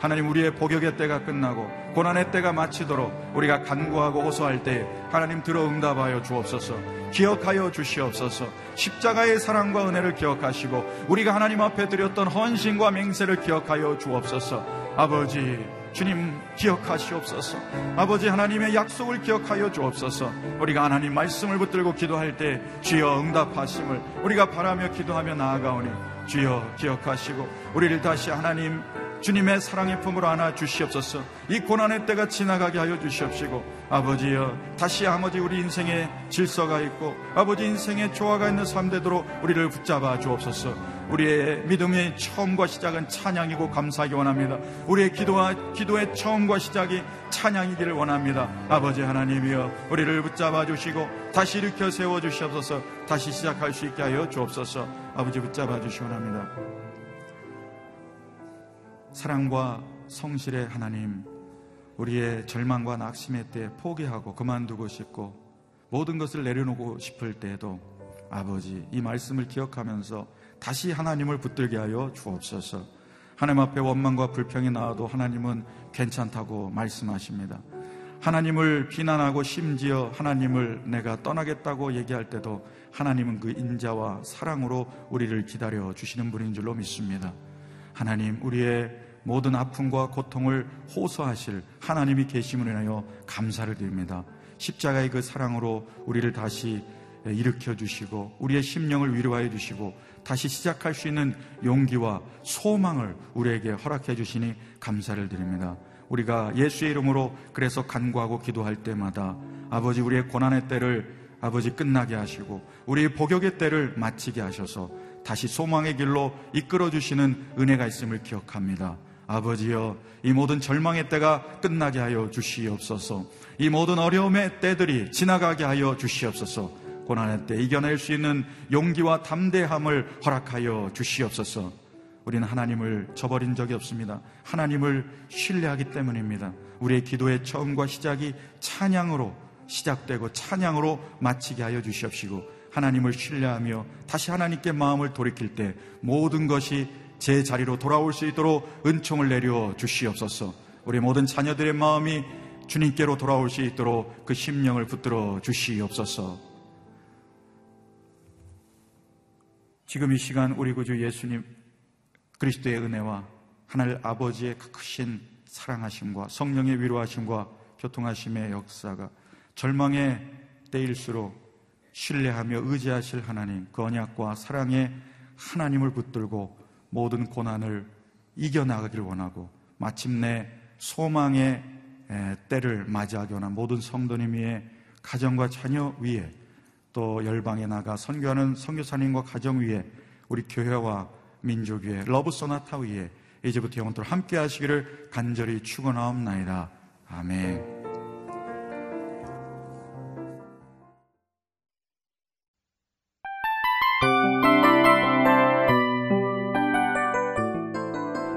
하나님 0.00 0.30
우리의 0.30 0.54
복역의 0.54 0.96
때가 0.96 1.24
끝나고 1.24 1.70
고난의 1.94 2.30
때가 2.30 2.52
마치도록 2.52 3.32
우리가 3.34 3.64
간구하고 3.64 4.22
호소할 4.22 4.62
때 4.62 4.86
하나님 5.10 5.42
들어 5.42 5.66
응답하여 5.66 6.22
주옵소서. 6.22 6.74
기억하여 7.10 7.70
주시옵소서. 7.70 8.46
십자가의 8.76 9.38
사랑과 9.40 9.86
은혜를 9.88 10.14
기억하시고 10.14 11.06
우리가 11.08 11.34
하나님 11.34 11.60
앞에 11.60 11.88
드렸던 11.88 12.28
헌신과 12.28 12.92
맹세를 12.92 13.42
기억하여 13.42 13.98
주옵소서. 13.98 14.64
아버지 14.96 15.62
주님 15.92 16.40
기억하시옵소서. 16.56 17.58
아버지 17.96 18.28
하나님의 18.28 18.74
약속을 18.74 19.22
기억하여 19.22 19.72
주옵소서. 19.72 20.30
우리가 20.60 20.84
하나님 20.84 21.14
말씀을 21.14 21.58
붙들고 21.58 21.94
기도할 21.94 22.36
때 22.36 22.60
주여 22.80 23.20
응답하심을 23.20 24.00
우리가 24.22 24.50
바라며 24.50 24.90
기도하며 24.90 25.34
나아가오니 25.34 25.90
주여 26.26 26.74
기억하시고 26.76 27.48
우리를 27.74 28.00
다시 28.00 28.30
하나님 28.30 28.82
주님의 29.20 29.60
사랑의 29.60 30.00
품으로 30.00 30.26
안아 30.28 30.54
주시옵소서. 30.54 31.22
이 31.48 31.60
고난의 31.60 32.06
때가 32.06 32.28
지나가게 32.28 32.78
하여 32.78 32.98
주시옵시고 32.98 33.79
아버지여 33.90 34.56
다시 34.78 35.04
아버지 35.06 35.40
우리 35.40 35.58
인생에 35.58 36.08
질서가 36.28 36.80
있고 36.80 37.14
아버지 37.34 37.66
인생에 37.66 38.12
조화가 38.12 38.48
있는 38.48 38.64
삶 38.64 38.88
되도록 38.88 39.26
우리를 39.42 39.68
붙잡아 39.68 40.20
주옵소서. 40.20 41.00
우리의 41.10 41.66
믿음의 41.66 42.16
처음과 42.16 42.68
시작은 42.68 43.08
찬양이고 43.08 43.70
감사하기 43.70 44.14
원합니다. 44.14 44.58
우리의 44.86 45.12
기도와 45.12 45.72
기도의 45.72 46.14
처음과 46.14 46.60
시작이 46.60 47.02
찬양이기를 47.30 47.92
원합니다. 47.92 48.48
아버지 48.68 49.02
하나님이여 49.02 49.88
우리를 49.90 50.22
붙잡아 50.22 50.66
주시고 50.66 51.08
다시 51.34 51.58
일으켜 51.58 51.90
세워 51.90 52.20
주시옵소서. 52.20 52.80
다시 53.08 53.32
시작할 53.32 53.72
수 53.72 53.86
있게 53.86 54.02
하여 54.02 54.30
주옵소서. 54.30 54.86
아버지 55.16 55.40
붙잡아 55.40 55.80
주시 55.80 56.00
원합니다. 56.04 56.48
사랑과 59.12 59.82
성실의 60.06 60.68
하나님, 60.68 61.24
우리의 62.00 62.46
절망과 62.46 62.96
낙심의 62.96 63.50
때 63.50 63.70
포기하고 63.76 64.34
그만두고 64.34 64.88
싶고 64.88 65.38
모든 65.90 66.16
것을 66.16 66.44
내려놓고 66.44 66.98
싶을 66.98 67.34
때에도 67.34 67.78
아버지 68.30 68.86
이 68.90 69.02
말씀을 69.02 69.46
기억하면서 69.48 70.26
다시 70.58 70.92
하나님을 70.92 71.38
붙들게 71.40 71.76
하여 71.76 72.10
주옵소서. 72.14 72.86
하나님 73.36 73.60
앞에 73.60 73.80
원망과 73.80 74.32
불평이 74.32 74.70
나와도 74.70 75.06
하나님은 75.06 75.64
괜찮다고 75.92 76.70
말씀하십니다. 76.70 77.60
하나님을 78.20 78.88
비난하고 78.88 79.42
심지어 79.42 80.10
하나님을 80.14 80.82
내가 80.86 81.22
떠나겠다고 81.22 81.94
얘기할 81.94 82.30
때도 82.30 82.66
하나님은 82.92 83.40
그 83.40 83.50
인자와 83.50 84.24
사랑으로 84.24 84.86
우리를 85.10 85.44
기다려 85.44 85.92
주시는 85.94 86.30
분인 86.30 86.54
줄로 86.54 86.74
믿습니다. 86.74 87.32
하나님, 87.92 88.38
우리의 88.42 89.09
모든 89.22 89.54
아픔과 89.54 90.08
고통을 90.08 90.66
호소하실 90.94 91.62
하나님이 91.80 92.26
계심을 92.26 92.66
인하여 92.66 93.04
감사를 93.26 93.74
드립니다. 93.74 94.24
십자가의 94.58 95.10
그 95.10 95.22
사랑으로 95.22 95.86
우리를 96.06 96.32
다시 96.32 96.82
일으켜 97.26 97.74
주시고 97.74 98.36
우리의 98.38 98.62
심령을 98.62 99.14
위로하여 99.14 99.50
주시고 99.50 99.94
다시 100.24 100.48
시작할 100.48 100.94
수 100.94 101.08
있는 101.08 101.34
용기와 101.64 102.20
소망을 102.42 103.16
우리에게 103.34 103.70
허락해 103.70 104.14
주시니 104.14 104.54
감사를 104.80 105.28
드립니다. 105.28 105.76
우리가 106.08 106.52
예수의 106.56 106.90
이름으로 106.92 107.36
그래서 107.52 107.86
간구하고 107.86 108.40
기도할 108.40 108.76
때마다 108.76 109.36
아버지 109.70 110.00
우리의 110.00 110.28
고난의 110.28 110.68
때를 110.68 111.20
아버지 111.40 111.70
끝나게 111.70 112.14
하시고 112.14 112.60
우리의 112.86 113.14
복역의 113.14 113.58
때를 113.58 113.94
마치게 113.96 114.40
하셔서 114.40 114.90
다시 115.24 115.48
소망의 115.48 115.96
길로 115.96 116.34
이끌어 116.52 116.90
주시는 116.90 117.52
은혜가 117.58 117.86
있음을 117.86 118.22
기억합니다. 118.22 118.98
아버지여, 119.30 119.96
이 120.24 120.32
모든 120.32 120.60
절망의 120.60 121.08
때가 121.08 121.60
끝나게 121.62 122.00
하여 122.00 122.30
주시옵소서. 122.30 123.26
이 123.58 123.68
모든 123.68 123.98
어려움의 124.00 124.60
때들이 124.60 125.12
지나가게 125.12 125.62
하여 125.62 125.96
주시옵소서. 125.96 126.72
고난의 127.06 127.46
때 127.46 127.62
이겨낼 127.62 127.98
수 127.98 128.12
있는 128.12 128.44
용기와 128.72 129.22
담대함을 129.22 130.18
허락하여 130.24 130.90
주시옵소서. 130.94 131.72
우리는 132.24 132.46
하나님을 132.46 133.08
저버린 133.14 133.54
적이 133.54 133.74
없습니다. 133.74 134.20
하나님을 134.42 135.08
신뢰하기 135.28 135.92
때문입니다. 135.92 136.52
우리의 136.80 137.04
기도의 137.04 137.44
처음과 137.44 137.86
시작이 137.86 138.34
찬양으로 138.58 139.34
시작되고 139.68 140.32
찬양으로 140.32 140.98
마치게 141.20 141.62
하여 141.62 141.80
주시옵시고 141.80 142.42
하나님을 142.72 143.12
신뢰하며 143.12 143.86
다시 144.08 144.32
하나님께 144.32 144.72
마음을 144.72 145.12
돌이킬 145.12 145.54
때 145.54 145.74
모든 146.00 146.48
것이 146.48 146.88
제 147.20 147.44
자리로 147.44 147.78
돌아올 147.78 148.12
수 148.14 148.26
있도록 148.26 148.82
은총을 148.84 149.28
내려 149.28 149.76
주시옵소서. 149.76 150.54
우리 150.86 150.98
모든 151.00 151.26
자녀들의 151.26 151.74
마음이 151.74 152.24
주님께로 152.66 153.18
돌아올 153.18 153.50
수 153.50 153.60
있도록 153.60 154.24
그 154.24 154.32
심령을 154.32 154.86
붙들어 154.86 155.38
주시옵소서. 155.42 156.40
지금 159.86 160.12
이 160.12 160.18
시간 160.18 160.52
우리 160.52 160.72
구주 160.72 161.04
예수님 161.04 161.44
그리스도의 162.38 162.78
은혜와 162.78 163.28
하늘 163.66 164.00
아버지의 164.02 164.56
그 164.56 164.70
크신 164.70 165.20
사랑하심과 165.44 166.28
성령의 166.28 166.80
위로하심과 166.80 167.48
교통하심의 167.80 168.50
역사가 168.52 169.10
절망의 169.56 170.26
때일수록 170.70 171.38
신뢰하며 171.92 172.62
의지하실 172.64 173.22
하나님, 173.28 173.66
그 173.72 173.82
언약과 173.82 174.36
사랑의 174.36 174.90
하나님을 175.36 175.92
붙들고 175.92 176.59
모든 176.90 177.26
고난을 177.26 177.86
이겨나가길 178.36 179.00
원하고 179.00 179.48
마침내 179.78 180.46
소망의 180.78 181.62
때를 182.48 182.84
맞이하기 182.86 183.32
원한 183.34 183.52
모든 183.52 183.80
성도님 183.80 184.34
위에 184.34 184.64
가정과 185.02 185.48
자녀 185.48 185.94
위에 186.00 186.30
또 186.92 187.24
열방에 187.24 187.66
나가 187.66 187.96
선교하는 187.96 188.54
선교사님과 188.54 189.22
가정 189.22 189.60
위에 189.60 189.84
우리 190.28 190.42
교회와 190.42 191.08
민족 191.40 191.84
위에 191.84 192.04
러브 192.04 192.30
소나타 192.30 192.78
위에 192.78 193.10
이제부터 193.44 193.80
영원토록 193.80 194.10
함께 194.10 194.36
하시기를 194.36 195.08
간절히 195.10 195.62
축원하옵나이다. 195.62 196.70
아멘. 197.08 197.79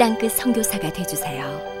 땅끝 0.00 0.32
선교사가 0.32 0.90
되주세요. 0.94 1.79